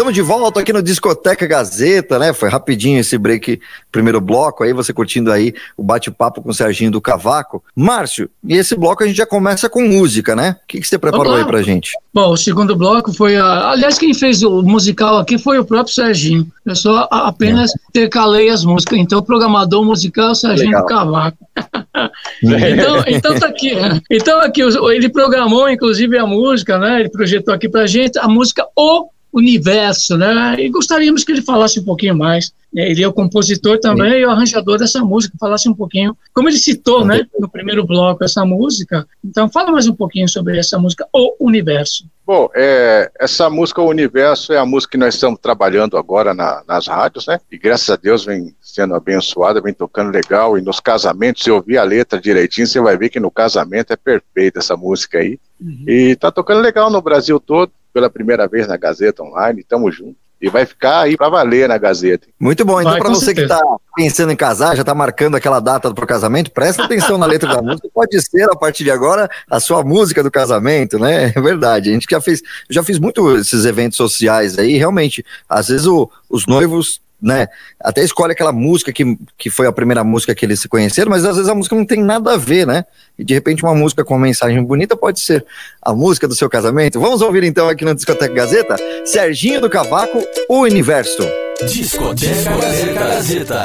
[0.00, 2.32] Estamos de volta aqui no Discoteca Gazeta, né?
[2.32, 3.60] Foi rapidinho esse break,
[3.92, 7.62] primeiro bloco aí, você curtindo aí o bate-papo com o Serginho do Cavaco.
[7.76, 10.56] Márcio, e esse bloco a gente já começa com música, né?
[10.62, 11.40] O que, que você preparou Olá.
[11.40, 11.90] aí pra gente?
[12.14, 13.72] Bom, o segundo bloco foi a...
[13.72, 16.46] Aliás, quem fez o musical aqui foi o próprio Serginho.
[16.64, 18.98] Eu só apenas intercalei as músicas.
[18.98, 20.82] Então, o programador musical é o Serginho Legal.
[20.82, 21.38] do Cavaco.
[22.42, 23.74] então, então tá aqui.
[24.10, 27.00] Então aqui, ele programou, inclusive, a música, né?
[27.00, 30.56] Ele projetou aqui pra gente a música O universo, né?
[30.58, 32.52] E gostaríamos que ele falasse um pouquinho mais.
[32.72, 32.90] Né?
[32.90, 34.18] Ele é o compositor também Sim.
[34.18, 38.24] e o arranjador dessa música, falasse um pouquinho, como ele citou, né, no primeiro bloco
[38.24, 39.06] essa música.
[39.24, 42.04] Então, fala mais um pouquinho sobre essa música, O Universo.
[42.26, 46.62] Bom, é, essa música O Universo é a música que nós estamos trabalhando agora na,
[46.66, 47.40] nas rádios, né?
[47.50, 50.56] E graças a Deus vem sendo abençoada, vem tocando legal.
[50.56, 53.96] E nos casamentos, se ouvir a letra direitinho, você vai ver que no casamento é
[53.96, 55.40] perfeita essa música aí.
[55.60, 55.84] Uhum.
[55.88, 60.16] E tá tocando legal no Brasil todo pela primeira vez na Gazeta Online, estamos juntos.
[60.40, 62.26] E vai ficar aí para valer na Gazeta.
[62.40, 62.80] Muito bom.
[62.80, 63.48] Então, para você certeza.
[63.48, 67.18] que está pensando em casar, já está marcando aquela data para o casamento, presta atenção
[67.18, 67.86] na letra da música.
[67.92, 71.30] Pode ser, a partir de agora, a sua música do casamento, né?
[71.36, 71.90] É verdade.
[71.90, 75.24] A gente já fez, já fiz muito esses eventos sociais aí, realmente.
[75.46, 77.48] Às vezes o, os noivos né?
[77.78, 81.24] Até escolhe aquela música que, que foi a primeira música que eles se conheceram, mas
[81.24, 82.84] às vezes a música não tem nada a ver, né?
[83.18, 85.44] E de repente uma música com uma mensagem bonita pode ser
[85.82, 87.00] a música do seu casamento.
[87.00, 91.28] Vamos ouvir então aqui na Discoteca Gazeta, Serginho do Cavaco, O Universo.
[91.66, 92.56] Discoteca
[92.94, 93.64] Gazeta.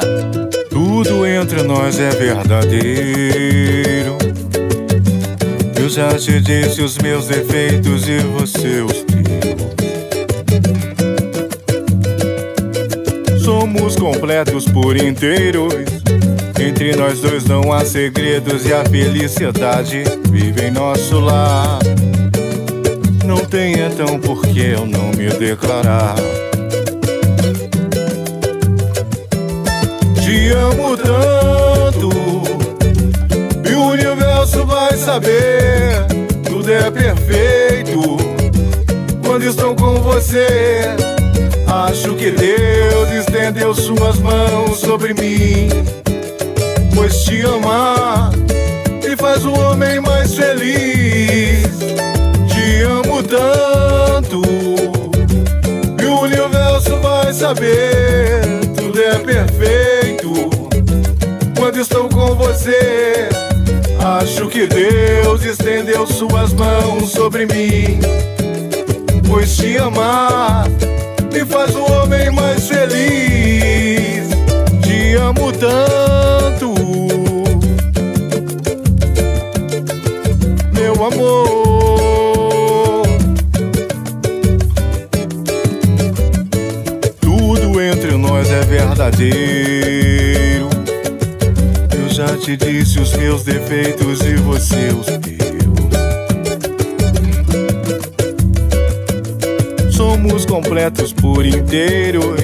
[0.68, 4.18] Tudo entre nós é verdadeiro.
[5.80, 9.15] Eu já te disse os meus defeitos e você os teus.
[13.76, 15.74] Somos completos por inteiros.
[16.58, 21.78] Entre nós dois não há segredos e a felicidade vive em nosso lar.
[23.24, 26.14] Não tem então por que eu não me declarar.
[30.24, 32.08] Te amo tanto
[33.68, 36.06] e o universo vai saber.
[36.48, 38.16] Tudo é perfeito
[39.22, 41.15] quando estou com você.
[41.66, 45.68] Acho que Deus estendeu suas mãos sobre mim.
[46.94, 48.30] Pois te amar
[49.06, 51.68] me faz o homem mais feliz.
[52.48, 54.42] Te amo tanto
[56.02, 58.40] e o universo vai saber.
[58.76, 60.50] Tudo é perfeito
[61.56, 63.28] quando estou com você.
[64.20, 67.98] Acho que Deus estendeu suas mãos sobre mim.
[69.28, 70.66] Pois te amar
[71.66, 74.28] faz o homem mais feliz.
[74.82, 76.72] Te amo tanto,
[80.72, 81.46] meu amor.
[87.20, 90.68] Tudo entre nós é verdadeiro.
[91.98, 95.35] Eu já te disse os meus defeitos e você os teus.
[100.66, 102.40] Completos por inteiros.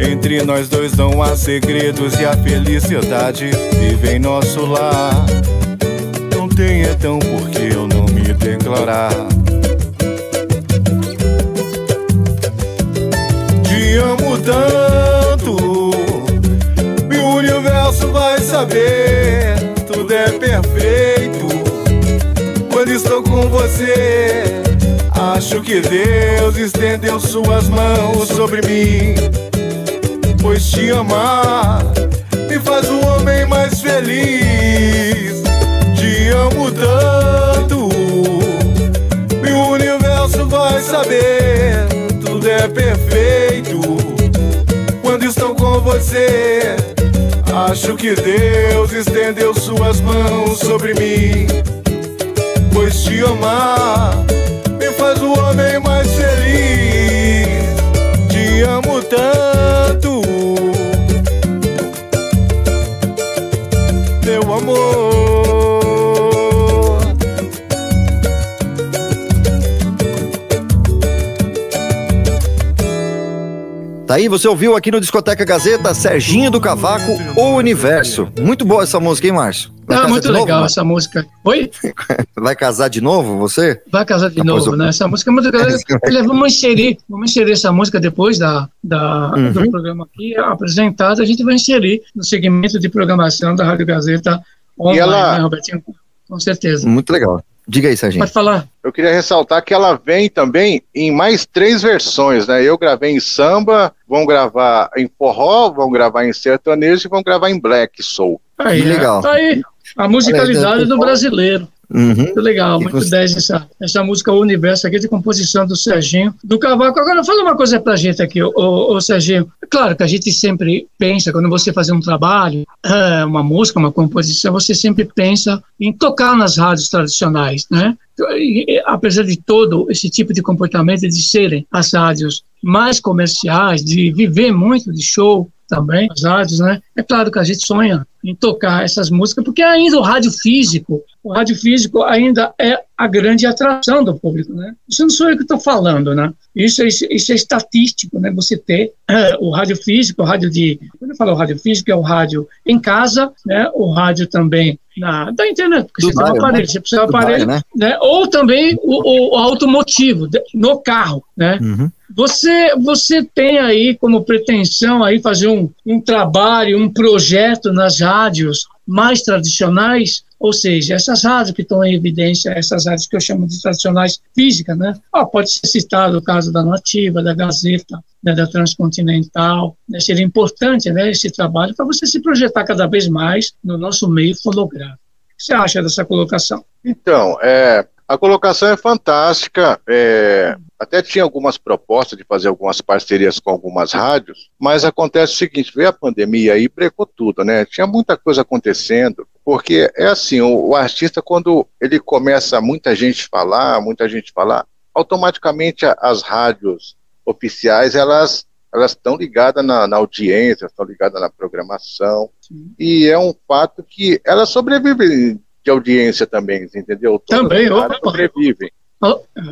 [0.00, 5.24] Entre nós dois não há segredos e a felicidade vive em nosso lar.
[6.34, 9.12] Não tem então por que eu não me declarar.
[13.62, 15.90] Te amo tanto,
[17.12, 19.54] e o universo vai saber,
[19.86, 21.46] tudo é perfeito.
[22.72, 24.42] Quando estou com você,
[25.42, 29.16] acho que Deus estendeu suas mãos sobre mim.
[30.40, 31.82] Pois te amar
[32.48, 35.42] me faz o homem mais feliz.
[35.96, 37.88] Te amo tanto,
[39.44, 41.88] e o universo vai saber,
[42.24, 43.80] tudo é perfeito.
[45.02, 46.76] Quando estou com você,
[47.68, 51.48] acho que Deus estendeu suas mãos sobre mim.
[52.72, 54.24] Pois te amar
[74.12, 78.28] Tá aí, você ouviu aqui no Discoteca Gazeta, Serginho do Cavaco, O Universo.
[78.38, 79.70] Muito boa essa música, hein, Márcio?
[79.86, 80.74] Vai Ah, muito novo, legal Márcio?
[80.80, 81.26] essa música.
[81.42, 81.70] Oi?
[82.36, 83.80] Vai casar de novo, você?
[83.90, 84.90] Vai casar de Depois novo, eu- né?
[84.90, 85.66] Essa música é muito legal.
[86.04, 89.50] Olha, Vamos inserir, vamos inserir essa música depois da, da, Uhum.
[89.50, 91.22] do programa aqui apresentado.
[91.22, 94.42] A gente vai inserir no segmento de programação da Rádio Gazeta
[94.78, 95.82] online, ela- né, Robertinho?
[96.28, 96.86] Com certeza.
[96.86, 97.42] Muito legal.
[97.72, 98.20] Diga aí, Serginho.
[98.22, 98.68] Pode falar.
[98.84, 102.62] Eu queria ressaltar que ela vem também em mais três versões, né?
[102.62, 107.48] Eu gravei em samba, vão gravar em forró, vão gravar em sertanejo e vão gravar
[107.48, 108.38] em black soul.
[108.58, 109.22] Aí, Que legal.
[109.22, 109.22] né?
[109.22, 109.62] Tá aí
[109.96, 111.66] a musicalidade do brasileiro.
[111.94, 112.14] Uhum.
[112.14, 116.34] Muito legal, muito você- 10 essa, essa música O Universo aqui de composição do Serginho
[116.42, 116.98] do Cavaco.
[116.98, 119.50] Agora, fala uma coisa pra gente aqui, ô, ô, ô, Serginho.
[119.62, 123.78] É claro que a gente sempre pensa, quando você fazer um trabalho, é, uma música,
[123.78, 127.96] uma composição, você sempre pensa em tocar nas rádios tradicionais, né?
[128.86, 134.52] Apesar de todo esse tipo de comportamento de serem as rádios mais comerciais, de viver
[134.52, 136.82] muito de show também, as rádios, né?
[136.94, 141.02] É claro que a gente sonha em tocar essas músicas, porque ainda o rádio físico,
[141.24, 144.74] o rádio físico ainda é a grande atração do público, né?
[144.88, 146.30] Isso não sou eu que estou falando, né?
[146.54, 148.30] Isso, é- isso, isso é estatístico, né?
[148.32, 150.78] Você ter eh, o rádio físico, o rádio de...
[150.98, 153.68] Quando eu falo rádio físico, é o rádio em casa, né?
[153.74, 156.70] O rádio também na, da internet, porque Do você tem um dial, aparelho, né?
[156.70, 157.88] você precisa de um Do aparelho, dial, né?
[157.88, 157.98] né?
[158.00, 161.58] Ou também o, o automotivo, no carro, né?
[161.60, 161.90] Uhum.
[162.14, 168.66] Você, você tem aí como pretensão aí fazer um, um trabalho, um projeto nas rádios
[168.86, 173.46] mais tradicionais, ou seja, essas rádios que estão em evidência, essas rádios que eu chamo
[173.46, 174.94] de tradicionais físicas, né?
[175.12, 180.00] Ah, pode ser citado o caso da Nativa, da Gazeta, né, da Transcontinental, né?
[180.00, 184.34] Seria importante, né, esse trabalho para você se projetar cada vez mais no nosso meio
[184.42, 184.96] fonográfico.
[184.96, 186.64] O que você acha dessa colocação?
[186.84, 189.80] Então, é, a colocação é fantástica.
[189.88, 195.36] é, até tinha algumas propostas de fazer algumas parcerias com algumas rádios, mas acontece o
[195.36, 197.64] seguinte: veio a pandemia e brecou tudo, né?
[197.64, 203.28] Tinha muita coisa acontecendo, porque é assim: o, o artista, quando ele começa muita gente
[203.28, 210.64] falar, muita gente falar, automaticamente as rádios oficiais elas elas estão ligadas na, na audiência,
[210.64, 212.30] estão ligadas na programação,
[212.78, 217.22] e é um fato que elas sobrevivem de audiência também, entendeu?
[217.24, 218.00] Todas Também, opa.
[218.02, 218.72] sobrevivem.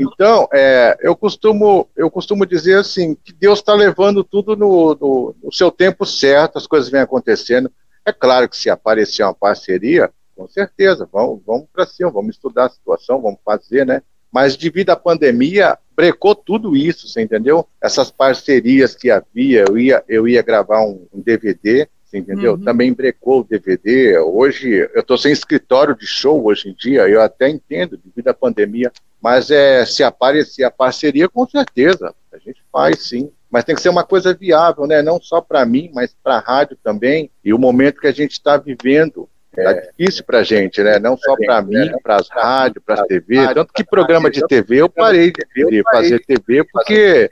[0.01, 5.35] Então, é, eu, costumo, eu costumo dizer assim, que Deus está levando tudo no, no,
[5.43, 7.71] no seu tempo certo, as coisas vêm acontecendo.
[8.05, 12.67] É claro que se aparecer uma parceria, com certeza, vamos, vamos para cima, vamos estudar
[12.67, 14.03] a situação, vamos fazer, né?
[14.33, 17.67] Mas devido à pandemia, brecou tudo isso, você entendeu?
[17.83, 22.55] Essas parcerias que havia, eu ia, eu ia gravar um, um DVD, você entendeu?
[22.55, 22.64] Uhum.
[22.64, 24.18] Também brecou o DVD.
[24.18, 28.35] Hoje, eu estou sem escritório de show hoje em dia, eu até entendo, devido à
[28.35, 28.90] pandemia,
[29.23, 33.31] mas é, se aparecer a parceria, com certeza, a gente faz sim.
[33.51, 35.03] Mas tem que ser uma coisa viável, né?
[35.03, 37.31] Não só para mim, mas para a rádio também.
[37.44, 41.01] E o momento que a gente está vivendo Tá difícil para a gente, né?
[41.01, 43.53] Não só para mim, para as rádios, para as TV.
[43.53, 47.29] Tanto que programa de TV eu parei de fazer TV porque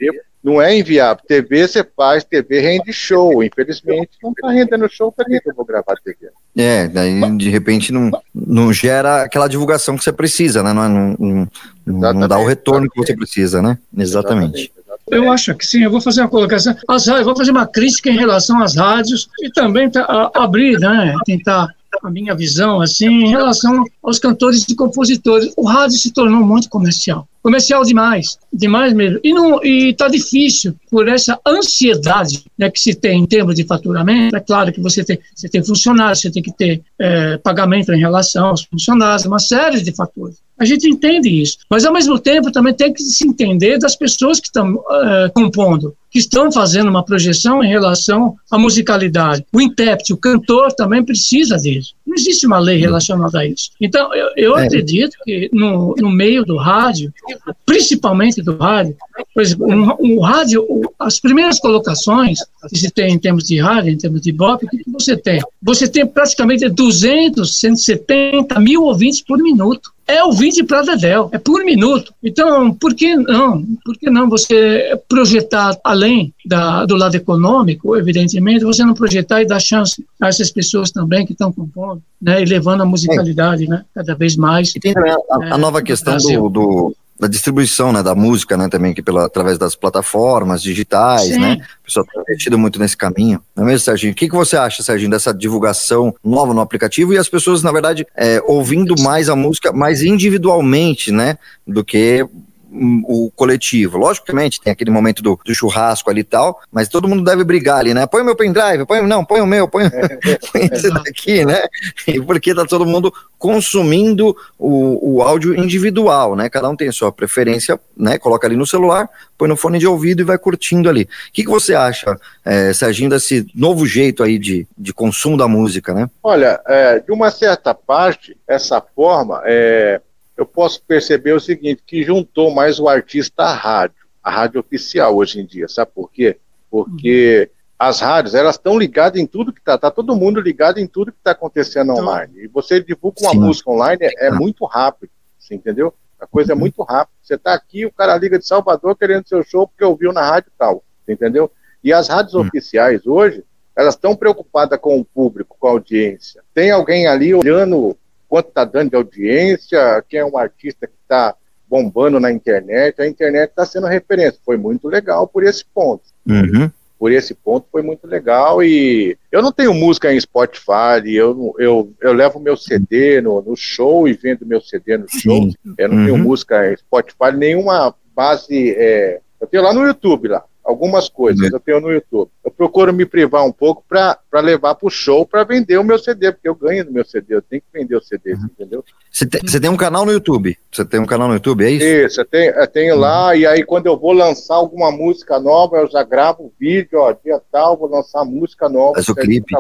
[0.49, 1.23] não é inviável.
[1.27, 3.43] TV você faz, TV rende show.
[3.43, 6.29] Infelizmente, não está rendendo show, para que eu vou gravar TV?
[6.57, 10.73] É, daí de repente não, não gera aquela divulgação que você precisa, né?
[10.73, 11.49] Não, é- não,
[11.87, 13.79] não, não dá o retorno que você precisa, né?
[13.97, 14.73] Exatamente.
[15.11, 16.77] Eu acho que sim, eu vou fazer uma colocação.
[16.87, 20.79] As rádios, vou fazer uma crítica em relação às rádios e também tá, a- abrir,
[20.79, 21.69] né, tentar
[22.03, 25.53] a minha visão assim em relação aos cantores e compositores.
[25.57, 27.27] O rádio se tornou muito comercial.
[27.43, 29.21] Comercial demais, demais mesmo.
[29.23, 33.65] E não e tá difícil por essa ansiedade né, que se tem em termos de
[33.65, 34.37] faturamento.
[34.37, 37.99] É claro que você tem, você tem funcionários, você tem que ter eh, pagamento em
[37.99, 40.37] relação aos funcionários, uma série de fatores.
[40.59, 44.41] A gente entende isso, mas ao mesmo tempo também tem que se entender das pessoas
[44.41, 49.45] que estão eh, compondo, estão fazendo uma projeção em relação à musicalidade.
[49.53, 51.95] O intérprete, o cantor também precisa disso.
[52.07, 53.71] Não existe uma lei relacionada a isso.
[53.81, 54.65] Então, eu, eu é.
[54.65, 57.13] acredito que no, no meio do rádio,
[57.67, 58.97] principalmente do rádio,
[59.35, 60.67] por exemplo, um, um rádio,
[60.99, 64.69] as primeiras colocações que se tem em termos de rádio, em termos de bop, o
[64.69, 65.43] que, que você tem?
[65.63, 71.63] Você tem praticamente 200, 170 mil ouvintes por minuto é ouvinte para Dedel, é por
[71.63, 72.15] minuto.
[72.25, 73.63] Então, por que não?
[73.85, 79.47] Por que não você projetar além da, do lado econômico, evidentemente, você não projetar e
[79.47, 83.85] dar chance a essas pessoas também que estão compondo, né, e levando a musicalidade, né,
[83.95, 84.75] cada vez mais.
[84.75, 88.57] E tem também a, a é, nova questão do, do da distribuição, né, da música,
[88.57, 91.41] né, também que pela através das plataformas digitais, Sim.
[91.41, 94.13] né, o pessoal está metido muito nesse caminho, não é mesmo, Serginho?
[94.13, 97.73] O que, que você acha, Serginho, dessa divulgação nova no aplicativo e as pessoas, na
[97.73, 102.27] verdade, é, ouvindo mais a música, mais individualmente, né, do que
[102.71, 103.99] o coletivo.
[103.99, 107.79] Logicamente, tem aquele momento do, do, churrasco ali e tal, mas todo mundo deve brigar
[107.79, 108.07] ali, né?
[108.07, 109.85] Põe o meu pendrive, põe, não, põe o meu, põe,
[110.53, 111.63] põe esse daqui, né?
[112.07, 116.49] E porque tá todo mundo consumindo o, o áudio individual, né?
[116.49, 118.19] Cada um tem a sua preferência, né?
[118.19, 121.03] Coloca ali no celular, põe no fone de ouvido e vai curtindo ali.
[121.03, 125.49] O que, que você acha, é, Serginho, desse novo jeito aí de, de consumo da
[125.49, 126.11] música, né?
[126.23, 130.01] Olha, é, de uma certa parte, essa forma é,
[130.39, 135.17] eu posso perceber o seguinte, que juntou mais o artista à rádio, a rádio oficial
[135.17, 136.39] hoje em dia, sabe por quê?
[136.71, 137.57] Porque uhum.
[137.77, 141.11] as rádios, elas estão ligadas em tudo que está, está todo mundo ligado em tudo
[141.11, 142.45] que está acontecendo então, online.
[142.45, 143.41] E você divulga uma sim.
[143.41, 145.93] música online, é, é, muito rápido, você entendeu?
[146.21, 146.61] A coisa é uhum.
[146.61, 147.19] é muito rápida.
[147.21, 150.53] Você está aqui, o cara liga de Salvador querendo seu show porque ouviu na rádio
[150.57, 151.51] tal, entendeu?
[151.83, 152.43] E as rádios uhum.
[152.43, 153.43] oficiais hoje,
[153.75, 156.45] elas estão preocupadas com o público, com a audiência.
[156.55, 157.98] Tem alguém ali olhando
[158.29, 161.35] quanto está dando de audiência, quem é um artista que está
[161.69, 163.01] bombando na internet.
[163.01, 164.41] A internet está sendo referência.
[164.45, 166.03] Foi muito legal por esse ponto.
[166.27, 166.71] Uhum.
[166.99, 168.63] Por esse ponto foi muito legal.
[168.63, 173.57] E eu não tenho música em Spotify, eu, eu, eu levo meu CD no, no
[173.57, 175.19] show e vendo meu CD no Sim.
[175.21, 175.49] show.
[175.77, 176.05] Eu não uhum.
[176.07, 178.73] tenho música em Spotify, nenhuma base.
[178.77, 179.21] É...
[179.41, 182.31] eu tenho lá no YouTube lá algumas coisas, eu tenho no YouTube.
[182.45, 185.99] Eu procuro me privar um pouco para levar para o show para vender o meu
[185.99, 188.45] CD, porque eu ganho no meu CD, eu tenho que vender o CD, uhum.
[188.45, 188.85] entendeu?
[189.11, 190.59] Você tem, tem, um canal no YouTube?
[190.71, 191.87] Você tem um canal no YouTube, é isso?
[191.87, 193.01] Isso, eu tenho, eu tenho uhum.
[193.01, 196.99] lá, e aí quando eu vou lançar alguma música nova, eu já gravo o vídeo,
[197.01, 198.95] ó, dia tal, vou lançar música nova.
[198.95, 199.55] Faz o clipe.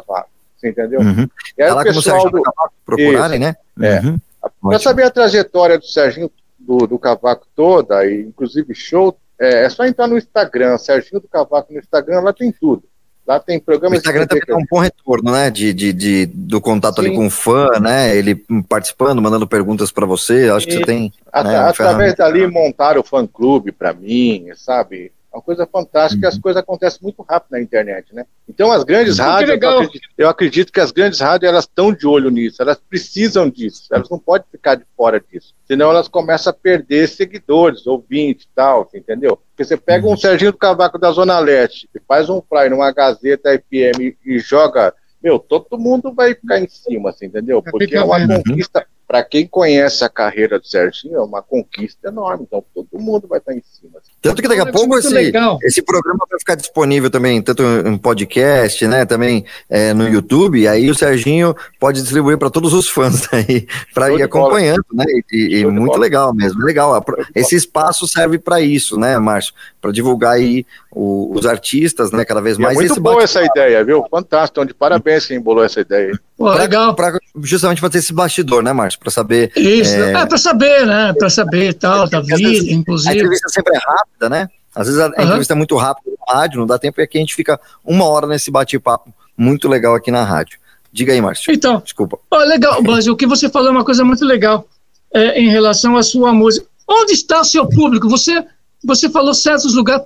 [0.58, 1.00] Você entendeu?
[1.00, 1.26] Uhum.
[1.56, 2.42] E aí tá o pessoal do...
[2.84, 3.56] procurarem, né?
[3.80, 4.00] É.
[4.00, 4.18] Uhum.
[4.60, 9.70] Para saber a trajetória do Serginho do, do Cavaco toda, e inclusive show, é, é
[9.70, 12.84] só entrar no Instagram, Serginho do Cavaco no Instagram, lá tem tudo.
[13.26, 13.98] Lá tem programas.
[13.98, 15.50] O Instagram também tem um bom retorno, né?
[15.50, 17.08] De, de, de do contato Sim.
[17.08, 18.16] ali com o fã, né?
[18.16, 18.34] Ele
[18.66, 20.48] participando, mandando perguntas para você.
[20.48, 21.12] Acho e, que você tem.
[21.30, 25.12] At né, através dali montaram o fã clube para mim, sabe?
[25.32, 26.32] Uma coisa fantástica, uhum.
[26.32, 28.24] as coisas acontecem muito rápido na internet, né?
[28.48, 32.06] Então as grandes rádios, eu acredito, eu acredito, que as grandes rádios elas estão de
[32.06, 36.50] olho nisso, elas precisam disso, elas não podem ficar de fora disso, senão elas começam
[36.50, 39.36] a perder seguidores, ouvintes e tal, entendeu?
[39.36, 40.16] Porque você pega um uhum.
[40.16, 44.94] Serginho do Cavaco da Zona Leste e faz um fly numa Gazeta FM e joga
[45.22, 47.62] meu, todo mundo vai ficar em cima, assim, entendeu?
[47.62, 52.44] Porque é uma conquista, para quem conhece a carreira do Serginho, é uma conquista enorme,
[52.46, 53.98] então todo mundo vai estar em cima.
[53.98, 54.12] Assim.
[54.20, 58.86] Tanto que daqui a pouco esse, esse programa vai ficar disponível também, tanto em podcast,
[58.86, 63.26] né, também é, no YouTube, e aí o Serginho pode distribuir para todos os fãs
[63.32, 67.02] aí, para ir acompanhando, né, e, e muito legal mesmo, legal,
[67.34, 72.42] esse espaço serve para isso, né, Márcio, para divulgar aí o, os artistas, né, cada
[72.42, 72.76] vez é mais.
[72.76, 76.12] é muito boa essa ideia, viu, fantástico, então de parabéns quem embolou essa ideia.
[76.38, 76.94] Pô, legal.
[76.94, 79.00] Pra, justamente para ter esse bastidor, né, Márcio?
[79.00, 79.50] Para saber.
[79.56, 81.12] Isso, é, é para saber, né?
[81.12, 83.10] Para saber tal, da vida, vezes, inclusive.
[83.10, 84.48] A entrevista sempre é rápida, né?
[84.72, 85.24] Às vezes a, a uhum.
[85.24, 88.04] entrevista é muito rápida no rádio, não dá tempo, e aqui a gente fica uma
[88.04, 90.60] hora nesse bate-papo muito legal aqui na rádio.
[90.92, 91.52] Diga aí, Márcio.
[91.52, 92.18] Então, desculpa.
[92.30, 94.64] Ó, legal, mas o que você falou é uma coisa muito legal
[95.12, 96.64] é, em relação à sua música.
[96.86, 98.08] Onde está o seu público?
[98.08, 98.44] Você,
[98.84, 100.04] você falou certos lugares,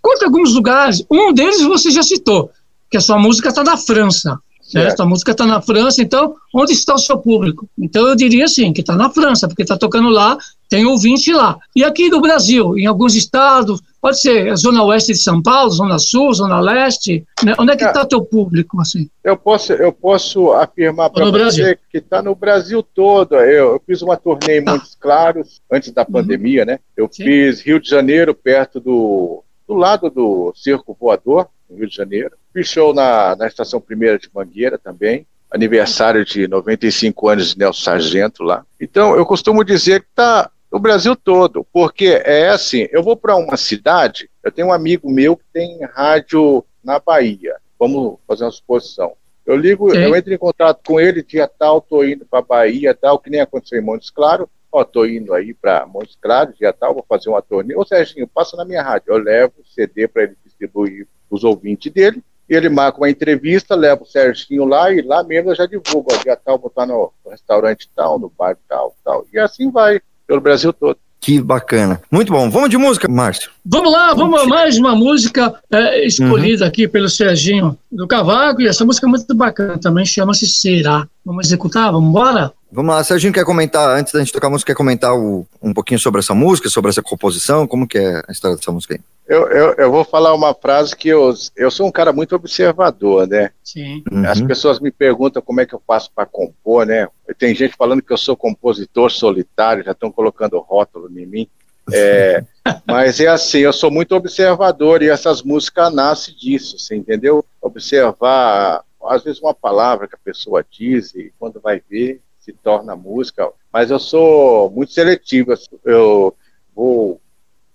[0.00, 1.04] conta alguns lugares.
[1.10, 2.50] Um deles você já citou,
[2.90, 4.38] que a sua música está na França.
[4.64, 5.02] Certo?
[5.02, 7.68] A música está na França, então onde está o seu público?
[7.78, 10.38] Então eu diria assim, que está na França, porque está tocando lá,
[10.70, 11.58] tem ouvinte lá.
[11.76, 15.98] E aqui no Brasil, em alguns estados, pode ser Zona Oeste de São Paulo, Zona
[15.98, 17.54] Sul, Zona Leste, né?
[17.58, 18.80] onde é que está é, teu público?
[18.80, 19.08] assim?
[19.22, 21.76] Eu posso, eu posso afirmar para você Brasil.
[21.90, 23.34] que está no Brasil todo.
[23.36, 24.72] Eu, eu, fiz uma turnê em tá.
[24.72, 26.12] Montes Claros, antes da uhum.
[26.12, 26.78] pandemia, né?
[26.96, 27.24] Eu Sim.
[27.24, 32.36] fiz Rio de Janeiro, perto do, do lado do Circo Voador, no Rio de Janeiro.
[32.52, 37.82] Fiz show na, na Estação Primeira de Mangueira também, aniversário de 95 anos de Nelson
[37.82, 38.64] Sargento lá.
[38.80, 43.36] Então, eu costumo dizer que tá, O Brasil todo, porque é assim, eu vou para
[43.36, 48.50] uma cidade, eu tenho um amigo meu que tem rádio na Bahia, vamos fazer uma
[48.50, 49.12] suposição.
[49.46, 49.98] Eu ligo, Sim.
[49.98, 53.40] eu entro em contato com ele, dia tal, tô indo para Bahia, tal, que nem
[53.40, 57.28] aconteceu em Montes Claros, ó, tô indo aí para Montes Claros, dia tal, vou fazer
[57.28, 57.76] uma turnê.
[57.76, 61.92] Ô Serginho, passa na minha rádio, eu levo o CD para ele distribuir os ouvintes
[61.92, 66.12] dele, ele marca uma entrevista, leva o Serginho lá e lá mesmo eu já divulgo,
[66.12, 69.26] ó, dia tal, vou estar no restaurante tal, no bar tal, tal.
[69.32, 70.98] E assim vai, pelo Brasil todo.
[71.24, 72.02] Que bacana.
[72.10, 72.50] Muito bom.
[72.50, 73.50] Vamos de música, Márcio.
[73.64, 76.68] Vamos lá, vamos a mais uma música é, escolhida uhum.
[76.68, 78.60] aqui pelo Serginho do Cavaco.
[78.60, 81.08] E essa música é muito bacana também, chama-se Será.
[81.24, 81.90] Vamos executar?
[81.90, 82.52] Vamos embora?
[82.74, 85.72] Vamos lá, Serginho quer comentar, antes da gente tocar a música, quer comentar o, um
[85.72, 89.00] pouquinho sobre essa música, sobre essa composição, como que é a história dessa música aí?
[89.28, 93.28] Eu, eu, eu vou falar uma frase que eu, eu sou um cara muito observador,
[93.28, 93.52] né?
[93.62, 94.02] Sim.
[94.10, 94.28] Uhum.
[94.28, 97.06] As pessoas me perguntam como é que eu faço para compor, né?
[97.38, 101.48] Tem gente falando que eu sou compositor solitário, já estão colocando rótulo em mim.
[101.92, 102.42] É,
[102.84, 107.44] mas é assim, eu sou muito observador e essas músicas nascem disso, você entendeu?
[107.62, 112.94] Observar, às vezes, uma palavra que a pessoa diz e quando vai ver, se torna
[112.94, 116.36] música, mas eu sou muito seletivo, eu
[116.76, 117.18] vou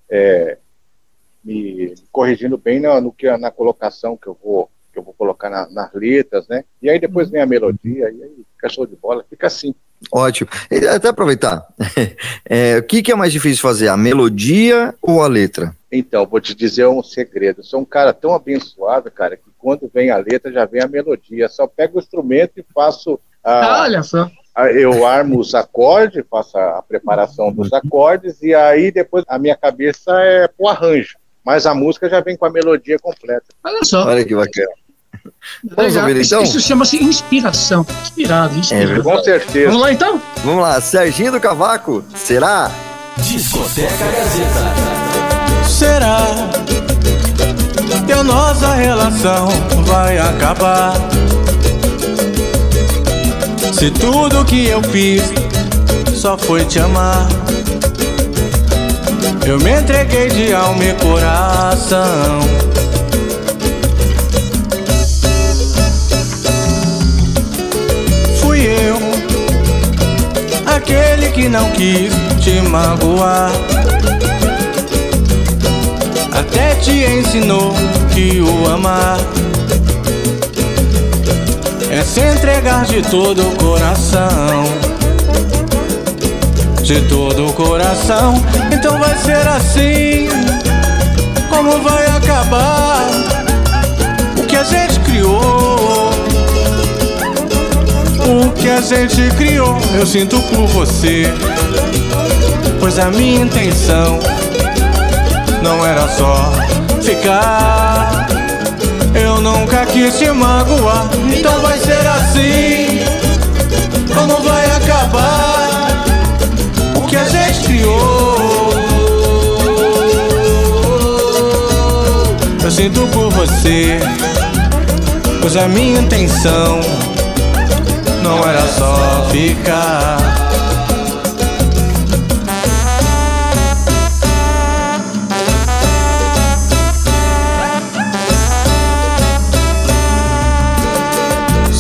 [0.08, 0.60] é,
[1.44, 5.52] me corrigindo bem no, no, que na colocação que eu vou que eu vou colocar
[5.52, 6.64] na, nas letras, né?
[6.82, 7.34] E aí depois uhum.
[7.34, 9.74] vem a melodia e aí fica show de bola, fica assim.
[10.12, 10.50] Ótimo.
[10.72, 11.68] E até aproveitar,
[12.46, 15.76] é, o que, que é mais difícil fazer, a melodia ou a letra?
[15.92, 17.60] Então, vou te dizer um segredo.
[17.60, 20.88] Eu sou um cara tão abençoado, cara, que quando vem a letra já vem a
[20.88, 21.50] melodia.
[21.50, 24.32] Só pego o instrumento e faço a, Olha só
[24.68, 30.12] eu armo os acordes, faço a preparação dos acordes, e aí depois a minha cabeça
[30.22, 31.18] é o arranjo.
[31.46, 33.46] Mas a música já vem com a melodia completa.
[33.64, 34.06] Olha só.
[34.06, 34.70] Olha que bacana.
[35.64, 36.44] Vamos ouvir então?
[36.44, 37.86] Isso, chama-se inspiração.
[38.02, 39.00] Inspirado, é, inspirado.
[39.00, 39.68] É, com certeza.
[39.68, 40.22] Vamos lá então?
[40.44, 42.72] Vamos lá, Serginho do Cavaco, será?
[43.18, 45.00] Discoteca Gazeta.
[45.68, 46.18] Será
[48.06, 49.50] que a nossa relação
[49.86, 50.94] vai acabar?
[53.72, 55.24] Se tudo que eu fiz
[56.14, 57.28] só foi te amar,
[59.48, 62.40] eu me entreguei de alma e coração.
[68.42, 68.98] Fui eu,
[70.66, 72.12] aquele que não quis
[72.44, 73.52] te magoar.
[76.34, 77.74] Até te ensinou
[78.14, 79.18] que o amar
[81.92, 84.64] é se entregar de todo o coração.
[86.84, 88.34] De todo o coração,
[88.72, 90.28] então vai ser assim.
[91.50, 93.08] Como vai acabar
[94.38, 96.10] o que a gente criou?
[98.26, 101.26] O que a gente criou, eu sinto por você.
[102.80, 104.20] Pois a minha intenção
[105.62, 106.52] não era só
[107.02, 108.19] ficar
[109.40, 113.00] eu nunca quis te magoar, então vai ser assim.
[114.14, 116.04] Como vai acabar
[116.96, 118.74] o que a gente criou?
[122.62, 124.00] Eu sinto por você,
[125.40, 126.82] pois a minha intenção
[128.22, 130.29] não era só ficar.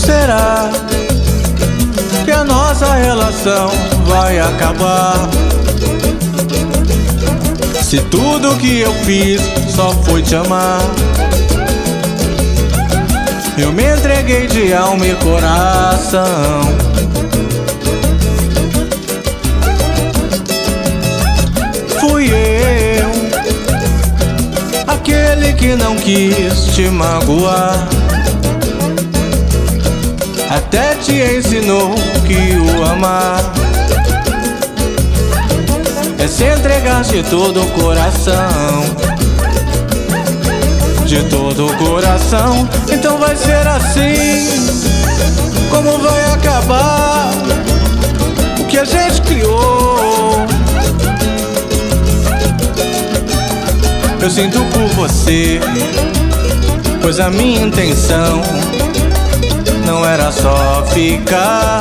[0.10, 0.72] Será
[2.26, 3.70] que a nossa relação
[4.08, 5.30] vai acabar?
[7.84, 9.40] Se tudo que eu fiz
[9.76, 10.82] só foi te amar,
[13.56, 16.62] eu me entreguei de alma e coração.
[22.00, 23.12] Fui eu,
[24.88, 27.99] aquele que não quis te magoar.
[30.50, 31.94] Até te ensinou
[32.26, 33.40] que o amar
[36.18, 38.84] é se entregar de todo o coração.
[41.06, 44.48] De todo o coração, então vai ser assim.
[45.70, 47.32] Como vai acabar
[48.60, 50.48] o que a gente criou?
[54.20, 55.60] Eu sinto por você,
[57.04, 58.42] pois a minha intenção
[59.90, 61.80] não era só ficar.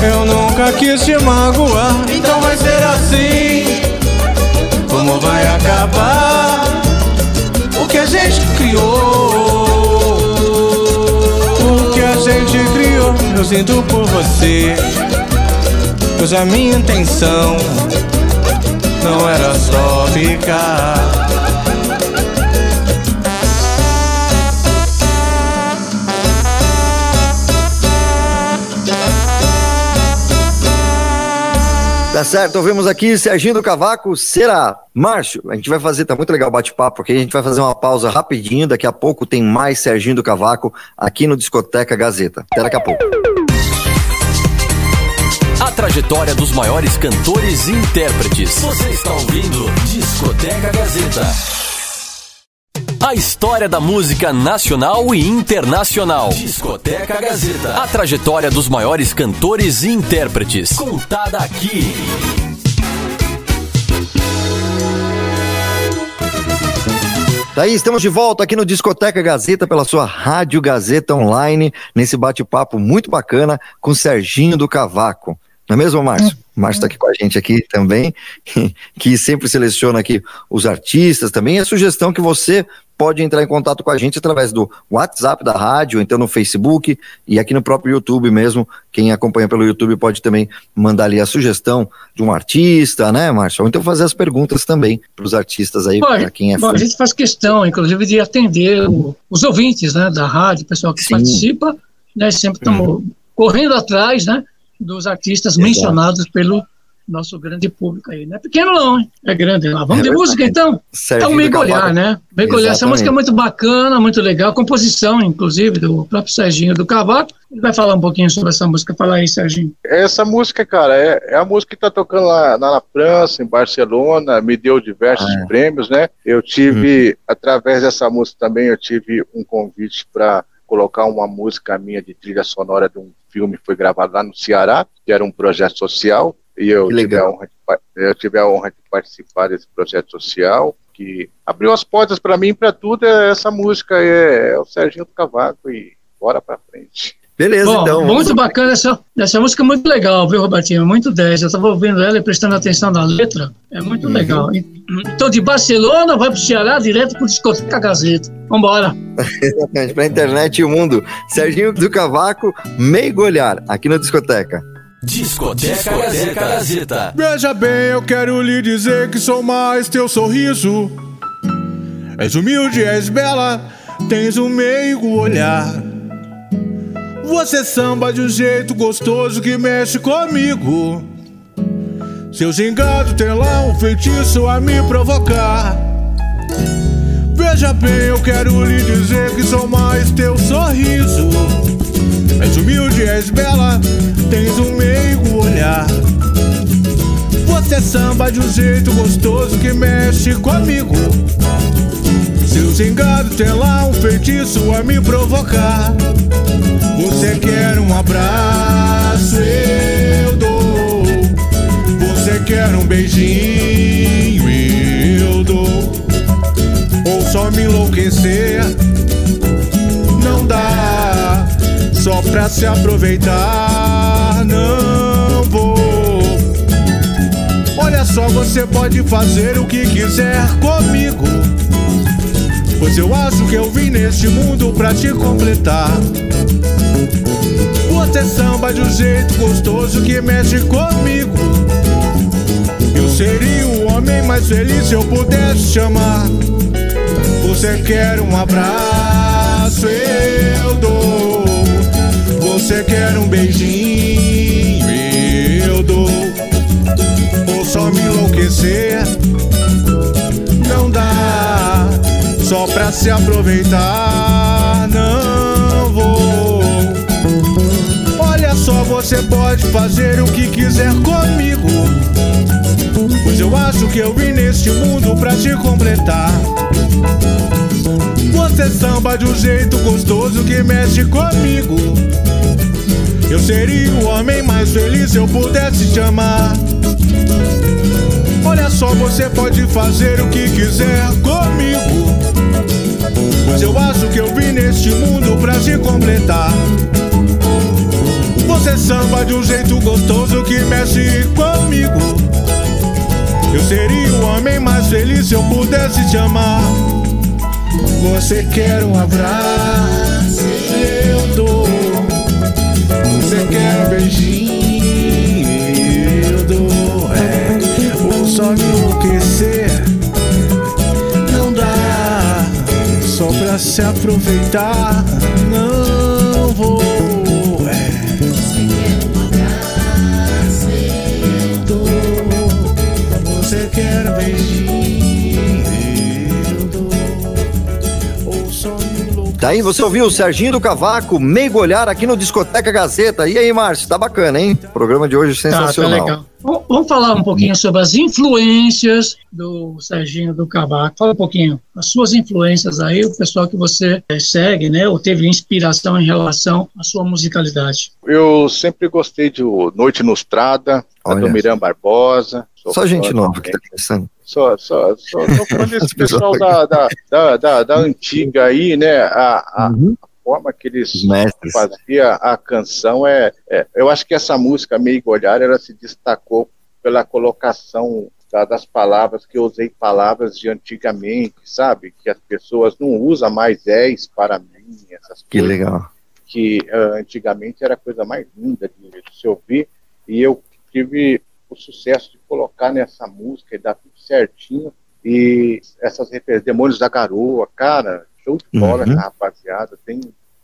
[0.00, 3.64] Eu nunca quis te magoar, então vai ser assim.
[4.88, 6.82] Como vai acabar
[7.82, 9.66] o que a gente criou?
[11.62, 14.76] O que a gente criou, eu sinto por você.
[16.16, 17.56] Pois a minha intenção
[19.02, 21.25] não era só ficar.
[32.16, 34.74] Tá certo, ouvimos aqui Serginho do Cavaco, será?
[34.94, 37.60] Márcio, a gente vai fazer, tá muito legal o bate-papo, porque a gente vai fazer
[37.60, 42.46] uma pausa rapidinho, daqui a pouco tem mais Serginho do Cavaco aqui no Discoteca Gazeta.
[42.50, 43.04] Até daqui a pouco.
[45.60, 48.60] A trajetória dos maiores cantores e intérpretes.
[48.60, 51.65] Você está ouvindo Discoteca Gazeta.
[53.00, 56.30] A história da música nacional e internacional.
[56.30, 57.82] Discoteca Gazeta.
[57.82, 60.72] A trajetória dos maiores cantores e intérpretes.
[60.72, 61.94] Contada aqui.
[67.56, 72.78] Daí estamos de volta aqui no Discoteca Gazeta pela sua Rádio Gazeta Online, nesse bate-papo
[72.78, 75.38] muito bacana com Serginho do Cavaco.
[75.68, 76.36] Não é mesmo, Márcio?
[76.56, 78.14] O Márcio está aqui com a gente aqui também,
[78.98, 81.56] que sempre seleciona aqui os artistas também.
[81.56, 82.64] E a sugestão que você
[82.96, 86.98] pode entrar em contato com a gente através do WhatsApp da rádio, então no Facebook
[87.26, 88.66] e aqui no próprio YouTube mesmo.
[88.90, 93.62] Quem acompanha pelo YouTube pode também mandar ali a sugestão de um artista, né, Márcio?
[93.62, 96.78] Ou então fazer as perguntas também para os artistas aí, para quem é bom, A
[96.78, 101.02] gente faz questão, inclusive, de atender o, os ouvintes né, da rádio, o pessoal que
[101.02, 101.10] Sim.
[101.10, 101.76] participa,
[102.14, 103.10] né, sempre estamos uhum.
[103.34, 104.42] correndo atrás, né?
[104.80, 105.66] Dos artistas Exato.
[105.66, 106.66] mencionados pelo
[107.08, 108.26] nosso grande público aí.
[108.26, 109.10] Não é pequeno não, hein?
[109.24, 109.68] é grande.
[109.68, 109.84] Lá.
[109.84, 110.80] Vamos é de música então?
[110.92, 112.20] Sérgio então, Mergulhar, né?
[112.36, 117.32] Mergulhar, essa música é muito bacana, muito legal, composição, inclusive, do próprio Serginho do Cavaco.
[117.50, 118.94] Ele vai falar um pouquinho sobre essa música.
[118.94, 119.72] Fala aí, Serginho.
[119.84, 123.46] Essa música, cara, é, é a música que tá tocando lá, lá na França, em
[123.46, 125.46] Barcelona, me deu diversos ah, é.
[125.46, 126.08] prêmios, né?
[126.24, 127.22] Eu tive, hum.
[127.28, 132.42] através dessa música também, eu tive um convite para colocar uma música minha de trilha
[132.42, 136.70] sonora de um filme foi gravado lá no Ceará, que era um projeto social, e
[136.70, 141.28] eu tive, a honra de, eu tive a honra de participar desse projeto social, que
[141.44, 143.04] abriu as portas para mim para tudo.
[143.04, 147.14] É essa música é, é o Serginho do Cavaco e bora para frente.
[147.38, 148.04] Beleza, Bom, então.
[148.04, 150.86] Muito bacana essa, essa música, é muito legal, viu, Robertinho?
[150.86, 151.42] Muito 10.
[151.42, 153.52] Eu estava ouvindo ela e prestando atenção na letra.
[153.70, 154.12] É muito uhum.
[154.14, 154.50] legal.
[154.54, 158.32] Então, de Barcelona, vai para o Ceará, direto para o Discoteca Gazeta.
[158.48, 158.96] Vambora.
[159.42, 161.04] Exatamente, para a internet e o mundo.
[161.28, 164.62] Serginho do Cavaco, meio olhar, aqui na Discoteca.
[165.02, 166.40] Discoteca Gazeta.
[166.40, 167.14] Gazeta.
[167.14, 170.90] Veja bem, eu quero lhe dizer que sou mais teu sorriso.
[172.18, 173.60] És humilde, és bela,
[174.08, 175.85] tens um meigo olhar.
[177.26, 181.04] Você samba de um jeito gostoso que mexe comigo.
[182.32, 185.76] Seu gingado tem lá um feitiço a me provocar.
[187.34, 191.28] Veja bem, eu quero lhe dizer que sou mais teu sorriso.
[192.40, 193.80] És humilde, és bela,
[194.30, 195.86] tens um meigo olhar.
[197.46, 200.94] Você samba de um jeito gostoso que mexe comigo.
[202.56, 205.92] Seu gingado tem lá um feitiço a me provocar.
[206.98, 211.02] Você quer um abraço, eu dou.
[212.00, 214.48] Você quer um beijinho,
[215.20, 215.68] eu dou.
[217.04, 218.64] Ou só me enlouquecer,
[220.24, 221.46] não dá.
[221.92, 225.76] Só pra se aproveitar, não vou.
[227.76, 231.26] Olha só, você pode fazer o que quiser comigo.
[232.78, 235.90] Pois eu acho que eu vim neste mundo pra te completar.
[238.16, 241.36] Você samba de um jeito gostoso que mexe comigo.
[242.94, 246.26] Eu seria o homem mais feliz se eu pudesse chamar.
[247.46, 251.44] Você quer um abraço, eu dou.
[252.40, 253.95] Você quer um beijinho,
[262.96, 266.62] se aproveitar, não vou.
[268.18, 271.68] Olha só, você pode fazer o que quiser comigo.
[273.22, 276.32] Pois eu acho que eu vim neste mundo pra te completar.
[278.32, 281.76] Você samba de um jeito gostoso que mexe comigo.
[283.28, 286.56] Eu seria o homem mais feliz se eu pudesse te amar.
[288.42, 292.05] Olha só, você pode fazer o que quiser comigo.
[293.46, 296.52] Mas eu acho que eu vim neste mundo pra te completar.
[298.46, 302.16] Você samba de um jeito gostoso que mexe comigo.
[303.52, 306.62] Eu seria o homem mais feliz se eu pudesse te amar.
[308.02, 310.44] Você quer um abraço?
[311.08, 311.66] Eu dou.
[313.20, 315.46] Você quer um beijinho?
[316.30, 317.10] Eu dou.
[317.14, 317.58] É,
[318.04, 319.55] um só me enlouquecer.
[323.58, 325.04] Se aproveitar.
[325.50, 326.80] Não vou.
[327.68, 327.96] É.
[333.24, 335.40] Você quer beijinho?
[336.58, 336.90] Eu dou.
[338.26, 338.76] Ou só.
[339.38, 343.28] Daí você ouviu o Serginho do Cavaco, meio olhar aqui no Discoteca Gazeta.
[343.28, 344.58] E aí, Márcio, tá bacana, hein?
[344.64, 346.04] O programa de hoje é Tá, tá sensacional.
[346.06, 346.24] legal.
[346.68, 350.96] Vamos falar um pouquinho sobre as influências do Serginho do Cavaco.
[350.98, 354.98] Fala um pouquinho, as suas influências aí, o pessoal que você eh, segue, né, ou
[354.98, 357.92] teve inspiração em relação à sua musicalidade.
[358.04, 361.20] Eu sempre gostei de o Noite Ilustrada, a Olha.
[361.20, 362.46] do Miram Barbosa.
[362.72, 363.60] Só gente nova que também.
[363.70, 364.10] tá pensando.
[364.24, 369.02] Só, só, só, só falando pessoal da, da, da, da, da antiga aí, né?
[369.02, 369.96] A, a, Uhum.
[370.02, 371.52] a forma que eles mestres.
[371.52, 376.50] fazia a canção é, é- eu acho que essa música meio olhar ela se destacou
[376.82, 382.76] pela colocação da- das palavras que eu usei palavras de antigamente sabe que as pessoas
[382.78, 385.90] não usam mais és para mim essas Que coisas legal.
[386.26, 389.68] que ah, antigamente era a coisa mais linda de, de se ouvir
[390.08, 394.72] e eu tive o sucesso de colocar nessa música e dar tudo certinho
[395.04, 398.96] e essas referências, Demônios da Garoa, cara, show de bola Uhum.
[398.96, 400.00] rapaziada, tem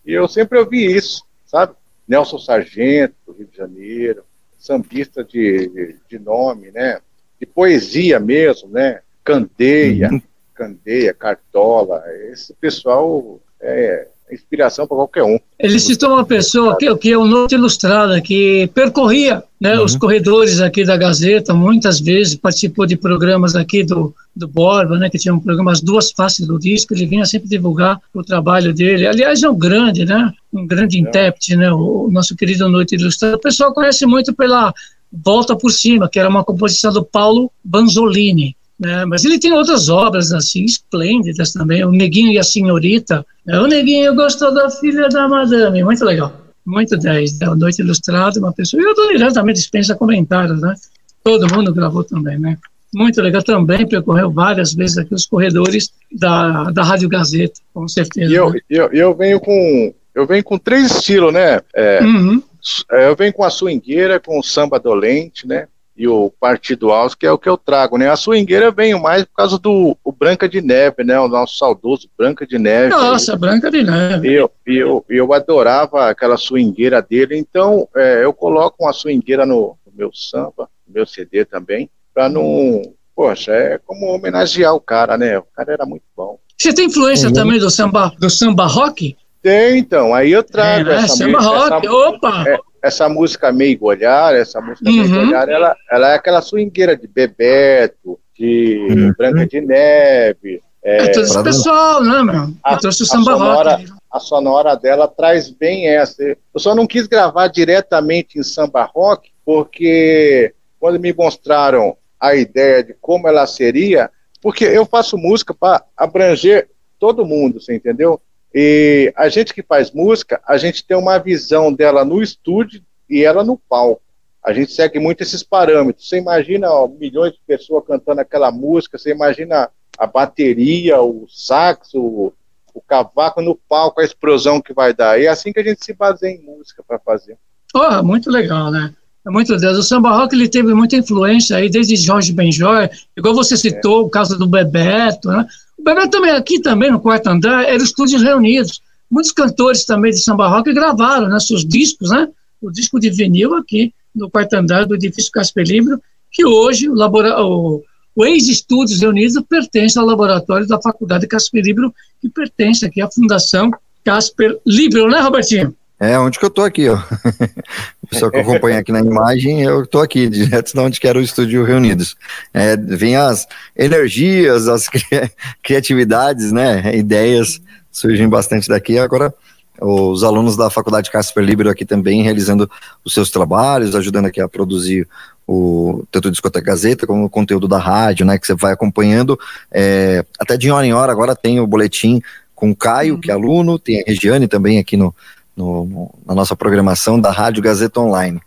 [0.06, 1.74] e eu sempre ouvi isso, sabe?
[2.08, 4.24] Nelson Sargento, do Rio de Janeiro,
[4.58, 7.00] sambista de, de nome, né?
[7.42, 9.00] De poesia mesmo, né?
[9.24, 10.22] Candeia, Uhum.
[10.54, 15.38] Candeia, Cartola, esse pessoal é inspiração para qualquer um.
[15.58, 19.84] Ele citou uma pessoa que, que é o Norte Ilustrada, que percorria né, Uhum.
[19.84, 25.10] os corredores aqui da Gazeta, muitas vezes participou de programas aqui do, do Borba, né,
[25.10, 28.72] que tinha um programa As Duas Faces do Disco, ele vinha sempre divulgar o trabalho
[28.72, 29.06] dele.
[29.08, 33.36] Aliás, é um grande, né, um grande intérprete, né, o, o nosso querido Noite Ilustrada.
[33.36, 34.72] O pessoal conhece muito pela
[35.12, 38.56] Volta por Cima, que era uma composição do Paulo Banzolini.
[38.78, 43.24] Né, mas ele tem outras obras assim esplêndidas também, o Neguinho e a Senhorita.
[43.46, 46.32] né, o Neguinho gostou da filha da Madame, muito legal,
[46.66, 47.38] muito 10.
[47.38, 48.82] Né, o Noite Ilustrada, uma pessoa.
[48.82, 50.74] E o Adoniran também dispensa comentários, né?
[51.22, 52.58] Todo mundo gravou também, né?
[52.92, 58.32] Muito legal, também percorreu várias vezes aqui os corredores da, da Rádio Gazeta, com certeza.
[58.32, 58.60] E eu, né?
[58.68, 61.60] eu, eu venho com eu venho com três estilos, né?
[61.74, 62.42] É, Uhum.
[62.90, 65.66] É, eu venho com a swingueira, com o samba dolente, né?
[65.94, 68.08] E o partido alto, que é o que eu trago, né?
[68.08, 71.20] A swingueira eu venho mais por causa do o Branca de Neve, né?
[71.20, 72.88] O nosso saudoso Branca de Neve.
[72.88, 74.32] Nossa, Branca de Neve.
[74.32, 79.92] Eu, eu, eu adorava aquela swingueira dele, então é, eu coloco uma swingueira no, no
[79.94, 82.80] meu samba, no meu CD também, pra não.
[83.14, 85.38] Poxa, é como homenagear o cara, né?
[85.38, 86.38] O cara era muito bom.
[86.58, 87.34] Você tem influência Uhum.
[87.34, 89.14] também do samba, do samba rock?
[89.42, 91.04] Tem, então, aí eu trago É, né?
[91.04, 92.44] essa, Samba mu- rock, essa, opa!
[92.48, 94.96] é, essa música meio olhar, essa música Uhum.
[95.08, 99.12] meio olhar, ela, ela é aquela swingueira de Bebeto, de Uhum.
[99.18, 102.54] Branca de Neve, É, todo esse pessoal, né, meu?
[102.64, 103.92] A- Eu trouxe o samba sonora- rock.
[104.12, 106.22] a sonora dela traz bem essa.
[106.22, 112.82] Eu só não quis gravar diretamente em samba rock, porque quando me mostraram a ideia
[112.82, 116.68] de como ela seria, porque eu faço música para abranger
[116.98, 118.20] todo mundo, você entendeu?
[118.54, 123.24] E a gente que faz música, a gente tem uma visão dela no estúdio e
[123.24, 124.02] ela no palco.
[124.44, 126.08] A gente segue muito esses parâmetros.
[126.08, 131.94] Você imagina ó, milhões de pessoas cantando aquela música, você imagina a bateria, o sax,
[131.94, 132.32] o,
[132.74, 135.20] o cavaco no palco, a explosão que vai dar.
[135.20, 137.36] E é assim que a gente se baseia em música para fazer.
[137.74, 138.92] Oh, muito legal, né?
[139.24, 139.78] É muito Deus.
[139.78, 144.10] O samba rock ele teve muita influência aí, desde Jorge Benjor, igual você citou, o
[144.10, 145.46] caso do Bebeto, né?
[145.82, 148.80] Bebeto também, aqui também, no quarto andar, eram estúdios reunidos.
[149.10, 152.28] Muitos cantores também de samba rock gravaram né, seus discos, né?
[152.60, 156.94] O disco de vinil aqui, no quarto andar do edifício Casper Libro, que hoje o,
[156.94, 157.82] o,
[158.14, 163.70] o ex-estúdios reunidos pertence ao laboratório da Faculdade Casper Libro, que pertence aqui à Fundação
[164.04, 165.74] Casper Libro, né, Robertinho?
[165.98, 166.98] É, onde que eu tô aqui, ó.
[168.12, 171.22] Pessoal que acompanha aqui na imagem, eu tô aqui, direto de onde que era o
[171.22, 172.14] estúdio reunidos.
[172.52, 175.06] É, vem as energias, as cri-
[175.62, 177.58] criatividades, né, ideias
[177.90, 178.98] surgem bastante daqui.
[178.98, 179.32] Agora,
[179.80, 182.70] os alunos da Faculdade Casper Libero aqui também realizando
[183.02, 185.08] os seus trabalhos, ajudando aqui a produzir
[185.48, 189.38] o tanto o Discoteca Gazeta como o conteúdo da rádio, né, que você vai acompanhando.
[189.70, 192.20] É, até de hora em hora agora tem o boletim
[192.54, 195.14] com o Caio, que é aluno, tem a Regiane também aqui no,
[195.56, 198.40] no- no- na nossa programação da Rádio Gazeta Online.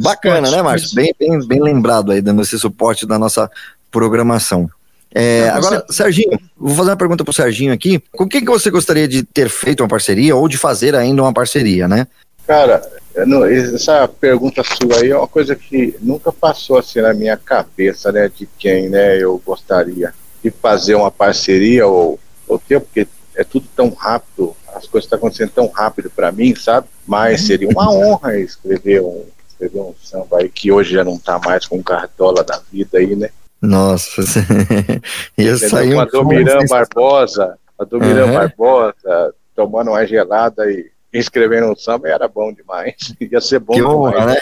[0.00, 0.94] Bacana, né, Márcio?
[0.94, 3.50] Bem, bem, bem lembrado aí, dando esse suporte da nossa
[3.90, 4.68] programação.
[5.14, 8.02] É, Não, agora, Serginho, vou fazer uma pergunta para o Serginho aqui.
[8.12, 11.32] Com quem que você gostaria de ter feito uma parceria ou de fazer ainda uma
[11.32, 12.06] parceria, né?
[12.46, 12.82] Cara,
[13.26, 18.12] não- essa pergunta sua aí é uma coisa que nunca passou assim na minha cabeça,
[18.12, 18.28] né?
[18.34, 19.16] De quem, né?
[19.16, 20.12] Eu gostaria
[20.44, 25.18] de fazer uma parceria ou, ou ter, porque é tudo tão rápido, as coisas estão
[25.18, 26.86] acontecendo tão rápido para mim, sabe?
[27.06, 31.38] Mas seria uma honra escrever um, escrever um samba aí que hoje já não está
[31.38, 33.30] mais com cartola da vida aí, né?
[33.60, 34.22] Nossa,
[35.36, 36.00] ia sair um.
[36.00, 38.34] A Domirã Barbosa, a Domirã uhum.
[38.34, 42.94] Barbosa tomando uma gelada e escrevendo um samba era bom demais.
[43.18, 43.96] Ia ser bom que demais.
[43.96, 44.36] Honra, né?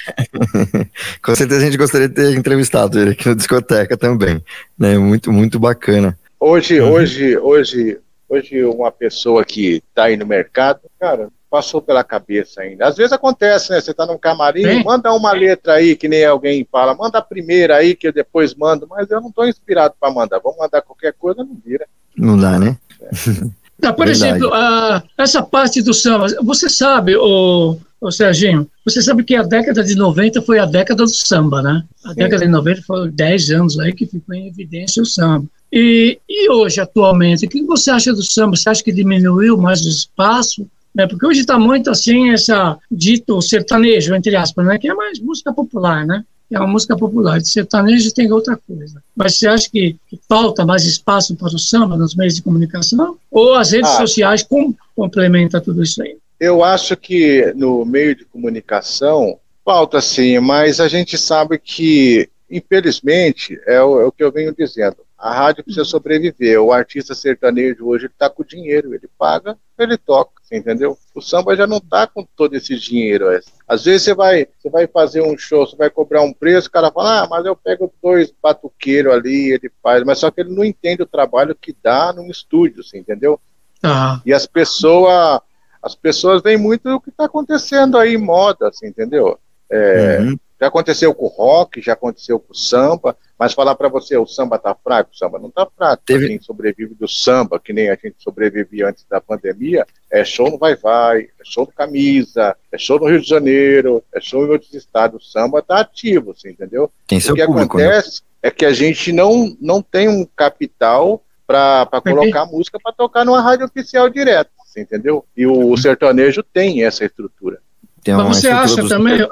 [1.22, 4.43] Com certeza a gente gostaria de ter entrevistado ele aqui na discoteca também.
[4.76, 4.99] Né?
[4.99, 6.18] Muito, muito bacana.
[6.41, 6.93] Hoje, uhum.
[6.93, 12.88] hoje, hoje, hoje uma pessoa que está aí no mercado, cara, passou pela cabeça ainda.
[12.88, 13.80] Às vezes acontece, né?
[13.80, 14.84] Você está num camarim, Sim.
[14.84, 18.54] manda uma letra aí, que nem alguém fala, manda a primeira aí, que eu depois
[18.54, 20.40] mando, mas eu não estou inspirado para mandar.
[20.40, 21.86] Vamos mandar qualquer coisa, não vira.
[22.16, 22.76] Não dá, né?
[23.00, 23.08] É.
[23.80, 24.36] Tá, por Verdade.
[24.36, 29.42] exemplo, a, essa parte do samba, você sabe, o, o Serginho, você sabe que a
[29.42, 31.82] década de 90 foi a década do samba, né?
[32.04, 32.14] A Sim.
[32.14, 35.46] década de 90 foi 10 anos aí que ficou em evidência o samba.
[35.76, 38.54] E, e hoje, atualmente, o que você acha do samba?
[38.54, 40.64] Você acha que diminuiu mais o espaço?
[40.94, 41.04] Né?
[41.08, 44.78] Porque hoje está muito assim, essa dito sertanejo, entre aspas, né?
[44.78, 46.24] Que é mais música popular, né?
[46.52, 47.40] é uma música popular.
[47.40, 49.02] De sertanejo tem outra coisa.
[49.16, 53.16] Mas você acha que, que, falta mais espaço para o samba nos meios de comunicação?
[53.30, 56.16] Ou as redes ah, sociais com, complementam tudo isso aí?
[56.38, 63.61] Eu acho que no meio de comunicação falta sim, mas a gente sabe que, infelizmente,
[63.66, 64.97] é o, é o que eu venho dizendo.
[65.18, 66.61] A rádio precisa sobreviver.
[66.61, 70.99] O artista sertanejo hoje está com dinheiro, ele paga, ele toca, entendeu?
[71.14, 73.26] O samba já não está com todo esse dinheiro.
[73.66, 76.70] Às vezes você vai, você vai fazer um show, você vai cobrar um preço, o
[76.70, 80.55] cara fala, ah, mas eu pego dois batuqueiros ali, ele faz, mas só que ele
[80.55, 83.40] não entende o trabalho que dá num estúdio, você entendeu?
[83.82, 84.20] Ah.
[84.26, 85.40] E as pessoas,
[85.82, 89.38] as pessoas veem muito o que está acontecendo aí moda, assim, entendeu?
[89.70, 90.38] É, uhum.
[90.61, 94.26] Já aconteceu com o rock, já aconteceu com o samba, mas falar para você, o
[94.26, 96.02] samba tá fraco, o samba não tá fraco.
[96.07, 96.28] Teve...
[96.28, 100.59] Quem sobrevive do samba, que nem a gente sobrevivia antes da pandemia, é show no
[100.59, 104.50] Vai Vai, é show no Camisa, é show no Rio de Janeiro, é show em
[104.50, 105.26] outros estados.
[105.26, 106.90] O samba tá ativo, você entendeu?
[107.07, 107.84] Tem seu o que público, né?
[107.86, 108.26] acontece né?
[108.42, 113.40] é que a gente não, não tem um capital para colocar música para tocar numa
[113.40, 115.24] rádio oficial direto, você entendeu?
[115.36, 117.61] E o, o sertanejo tem essa estrutura.
[118.02, 119.26] Tem Mas você acha também,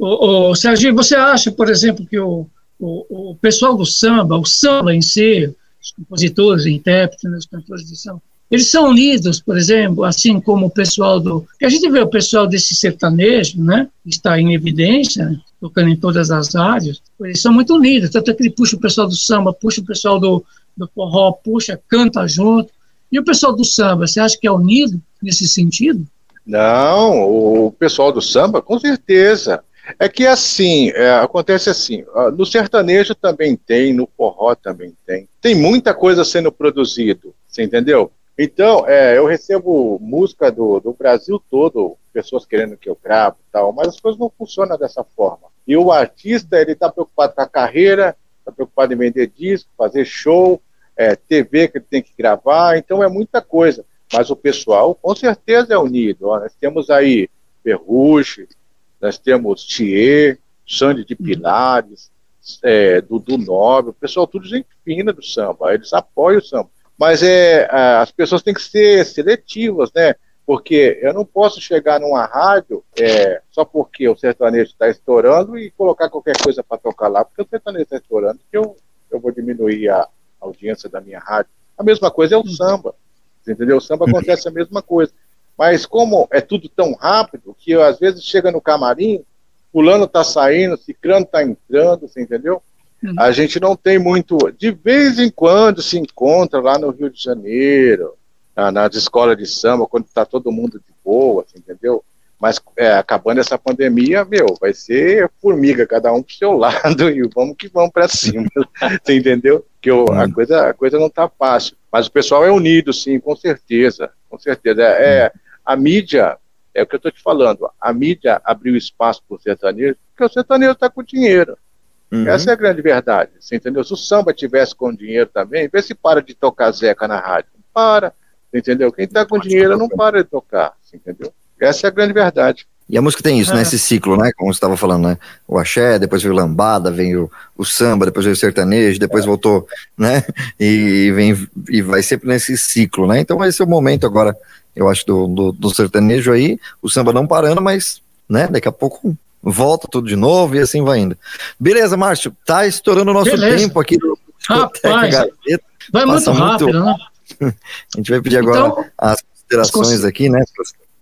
[0.00, 2.46] o, o, Serginho, você acha, por exemplo, que o
[2.80, 7.86] o, o pessoal do samba, o samba em si, os compositores, intérpretes, né, os cantores
[7.86, 11.46] de samba, eles são unidos, por exemplo, assim como o pessoal do.
[11.62, 13.88] A gente vê o pessoal desse sertanejo, né?
[14.02, 18.10] Que está em evidência, tocando em todas as rádios, eles são muito unidos.
[18.10, 20.44] Tanto é que ele puxa o pessoal do samba, puxa o pessoal do,
[20.76, 22.70] do forró, puxa, canta junto.
[23.12, 26.04] E o pessoal do samba, você acha que é unido nesse sentido?
[26.44, 29.62] Não, o pessoal do samba, com certeza.
[29.98, 32.04] É que assim, é, acontece assim,
[32.36, 35.28] no sertanejo também tem, no forró também tem.
[35.40, 38.12] Tem muita coisa sendo produzido, você entendeu?
[38.38, 43.52] Então, é, eu recebo música do, do Brasil todo, pessoas querendo que eu grave e
[43.52, 45.48] tal, mas as coisas não funcionam dessa forma.
[45.66, 50.06] E o artista, ele está preocupado com a carreira, está preocupado em vender disco, fazer
[50.06, 50.60] show,
[50.96, 53.84] é, TV que ele tem que gravar, então é muita coisa.
[54.12, 56.28] Mas o pessoal, com certeza, é unido.
[56.28, 57.28] Ó, nós temos aí
[57.62, 58.48] Ferrugem,
[59.00, 61.16] nós temos Thier, Sandy de.
[61.16, 62.10] Pilares,
[62.62, 66.70] é, Dudu Nobre, o pessoal tudo gente fina do samba, eles apoiam o samba.
[66.98, 70.14] Mas é, as pessoas têm que ser seletivas, né?
[70.44, 75.70] Porque eu não posso chegar numa rádio é, só porque o sertanejo está estourando e
[75.70, 78.76] colocar qualquer coisa para tocar lá, porque o sertanejo está estourando, que eu,
[79.10, 80.06] eu vou diminuir a
[80.40, 81.50] audiência da minha rádio.
[81.78, 82.94] A mesma coisa é o samba,
[83.46, 83.78] entendeu?
[83.78, 85.12] O samba acontece a mesma coisa.
[85.60, 89.22] Mas como é tudo tão rápido, que às vezes chega no camarim,
[89.70, 92.62] fulano está saindo, ciclano está entrando, você entendeu?
[93.04, 93.12] Uhum.
[93.18, 94.38] A gente não tem muito.
[94.56, 98.14] De vez em quando se encontra lá no Rio de Janeiro,
[98.56, 102.02] na, nas escolas de samba, quando está todo mundo de boa, você entendeu?
[102.40, 107.20] Mas é, acabando essa pandemia, meu, vai ser formiga, cada um pro seu lado, e
[107.34, 108.48] vamos que vamos para cima.
[109.04, 109.66] você entendeu?
[109.78, 111.76] Que eu, a, coisa, a coisa não tá fácil.
[111.92, 114.10] Mas o pessoal é unido, sim, com certeza.
[114.30, 114.82] Com certeza.
[114.82, 115.32] É, é
[115.70, 116.36] a mídia,
[116.74, 120.24] é o que eu estou te falando, a mídia abriu espaço para o sertanejo, porque
[120.24, 121.56] o sertanejo está com dinheiro.
[122.10, 122.26] Uhum.
[122.26, 123.84] Essa é a grande verdade, você entendeu?
[123.84, 127.50] Se o samba tivesse com dinheiro também, vê se para de tocar Zeca na rádio.
[127.72, 128.12] Para,
[128.52, 128.90] entendeu?
[128.90, 131.32] Quem está com dinheiro não para de tocar, entendeu?
[131.60, 132.66] Essa é a grande verdade.
[132.88, 133.54] E a música tem isso, é.
[133.54, 133.62] né?
[133.62, 134.32] Esse ciclo, né?
[134.36, 135.18] Como você estava falando, né?
[135.46, 139.28] O axé, depois veio lambada, vem o, o samba, depois veio o sertanejo, depois é.
[139.28, 140.24] voltou, né?
[140.58, 143.20] E vem e vai sempre nesse ciclo, né?
[143.20, 144.36] Então esse é o momento agora
[144.80, 148.72] eu acho, do, do, do, sertanejo aí, o samba não parando, mas, né, daqui a
[148.72, 151.16] pouco volta tudo de novo e assim vai indo.
[151.58, 153.56] Beleza, Márcio, tá estourando o nosso Beleza.
[153.56, 154.18] tempo aqui do
[154.48, 155.64] Rapaz, Gazeta.
[155.92, 156.96] vai muito rápido, muito, né?
[157.94, 160.42] a gente vai pedir agora então, as considerações as aqui, né?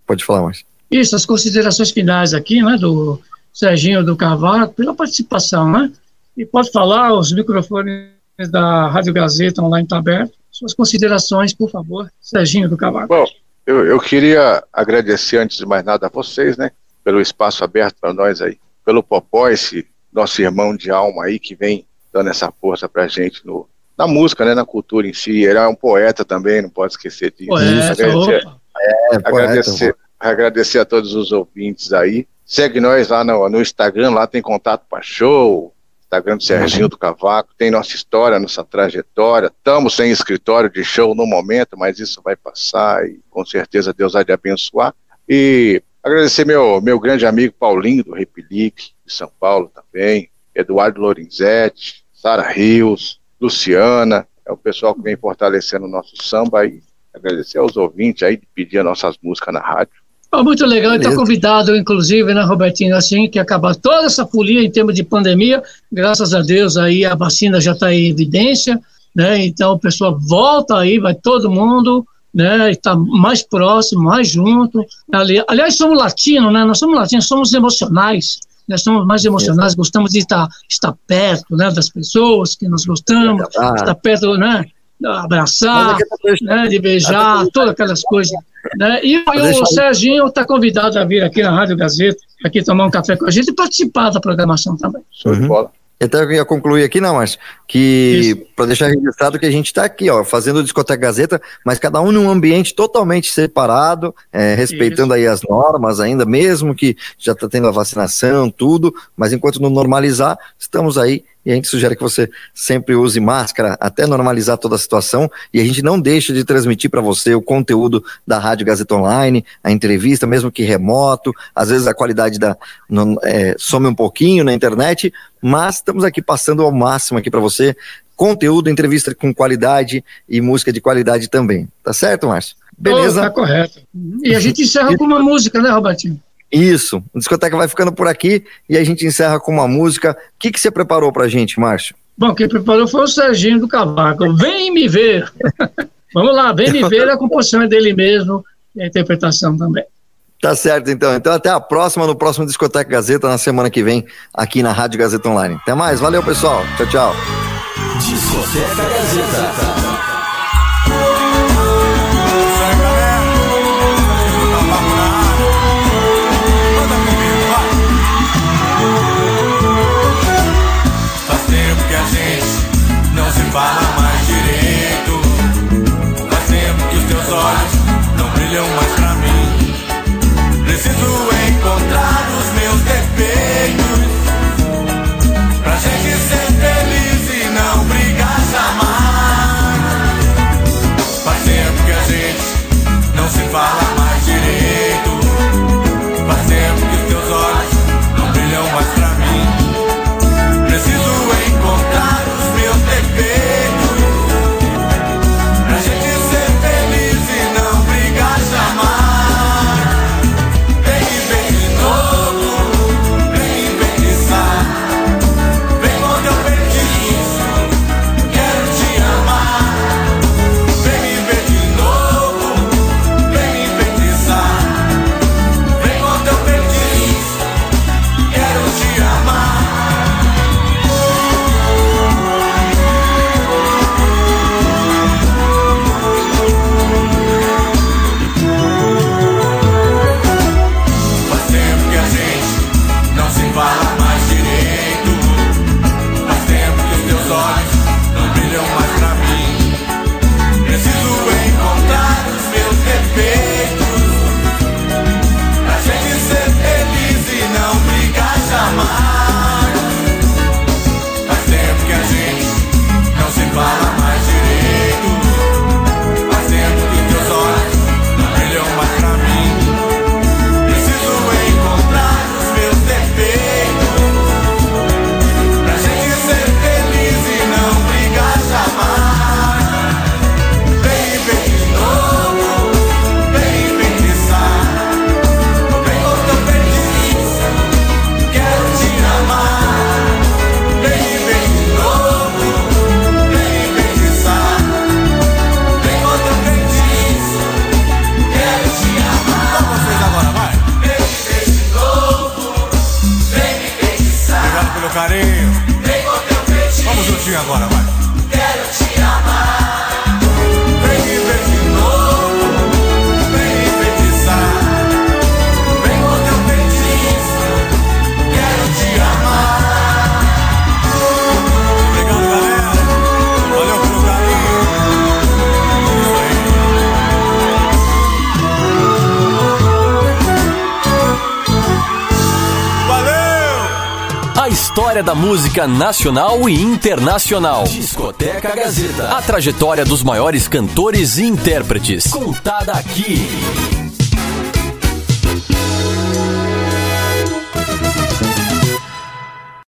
[0.05, 0.63] Pode falar mais.
[0.91, 3.21] Isso, as considerações finais aqui, né, do
[3.53, 5.91] Serginho do Carvalho, pela participação, né?
[6.35, 8.09] E pode falar, os microfones
[8.49, 10.33] da Rádio Gazeta online está aberto.
[10.51, 13.07] Suas considerações, por favor, Serginho do Carvalho.
[13.07, 13.25] Bom,
[13.69, 16.71] eu, eu queria agradecer, antes de mais nada, a vocês, né?
[17.03, 18.57] Pelo espaço aberto para nós aí.
[18.83, 23.07] Pelo Popó, esse nosso irmão de alma aí, que vem dando essa força para a
[23.07, 24.55] gente no, na música, né?
[24.55, 25.43] Na cultura em si.
[25.43, 27.49] Ele é um poeta também, não pode esquecer disso.
[27.49, 28.47] Poeta, agradecer,
[28.79, 32.27] é, agradecer, poeta, agradecer a todos os ouvintes aí.
[32.43, 35.71] Segue nós lá no, no Instagram, lá tem contato para show,
[36.09, 39.47] Instagram do Serginho do Cavaco, tem nossa história, nossa trajetória.
[39.55, 44.13] Estamos sem escritório de show no momento, mas isso vai passar e com certeza Deus
[44.13, 44.93] vai de abençoar.
[45.27, 52.03] E agradecer meu, meu grande amigo Paulinho do Repelique, de São Paulo também, Eduardo Lorenzetti,
[52.11, 56.81] Sara Rios, Luciana, é o pessoal que vem fortalecendo o nosso samba e
[57.13, 59.98] agradecer aos ouvintes aí de pedir as nossas músicas na rádio.
[60.31, 64.69] Oh, muito legal, está convidado, inclusive, né, Robertinho, assim, que acabar toda essa folia em
[64.69, 68.79] termos de pandemia, graças a Deus aí a vacina já está em evidência,
[69.15, 74.85] né, então o pessoal volta aí, vai todo mundo, né, está mais próximo, mais junto,
[75.11, 80.11] Ali, aliás, somos latinos, né, nós somos latinos, somos emocionais, nós somos mais emocionais, gostamos
[80.11, 84.63] de estar, estar perto, né, das pessoas que nós gostamos, estar perto, né,
[85.05, 85.97] abraçar,
[86.41, 88.33] né, de beijar, todas aquelas coisas.
[88.77, 88.99] Né?
[89.03, 92.91] E, e o Serginho está convidado a vir aqui na Rádio Gazeta, aqui tomar um
[92.91, 95.01] café com a gente e participar da programação também.
[95.11, 95.71] Show de bola.
[96.01, 97.37] Até eu ia concluir aqui, não, mas
[97.67, 101.77] que para deixar registrado que a gente está aqui, ó, fazendo o Discoteca Gazeta, mas
[101.77, 105.25] cada um num ambiente totalmente separado, é, respeitando Isso.
[105.25, 109.69] aí as normas ainda, mesmo que já está tendo a vacinação, tudo, mas enquanto não
[109.69, 114.75] normalizar, estamos aí e a gente sugere que você sempre use máscara até normalizar toda
[114.75, 118.65] a situação e a gente não deixa de transmitir para você o conteúdo da Rádio
[118.65, 122.57] Gazeta Online, a entrevista, mesmo que remoto, às vezes a qualidade da,
[122.89, 127.39] não, é, some um pouquinho na internet, mas estamos aqui passando ao máximo aqui para
[127.39, 127.75] você
[128.15, 131.69] conteúdo, entrevista com qualidade e música de qualidade também.
[131.81, 132.57] Tá certo, Márcio?
[132.77, 133.21] Beleza?
[133.21, 133.79] Oh, tá correto.
[134.21, 136.21] E a gente encerra com uma música, né, Robertinho?
[136.51, 140.11] Isso, a discoteca vai ficando por aqui e a gente encerra com uma música.
[140.11, 141.95] O que, que você preparou pra gente, Márcio?
[142.17, 144.33] Bom, quem preparou foi o Serginho do Cavaco.
[144.35, 145.31] Vem me ver!
[146.13, 148.43] Vamos lá, vem me ver, a composição é dele mesmo
[148.75, 149.83] e a interpretação também.
[150.41, 151.13] Tá certo, então.
[151.13, 154.99] Então até a próxima, no próximo Discoteca Gazeta, na semana que vem, aqui na Rádio
[154.99, 155.55] Gazeta Online.
[155.61, 156.63] Até mais, valeu pessoal.
[156.77, 157.15] Tchau, tchau.
[157.99, 159.98] Discoteca Gazeta.
[335.29, 337.63] música nacional e internacional.
[337.65, 339.15] Discoteca Gazeta.
[339.15, 342.07] A trajetória dos maiores cantores e intérpretes.
[342.07, 343.29] Contada aqui.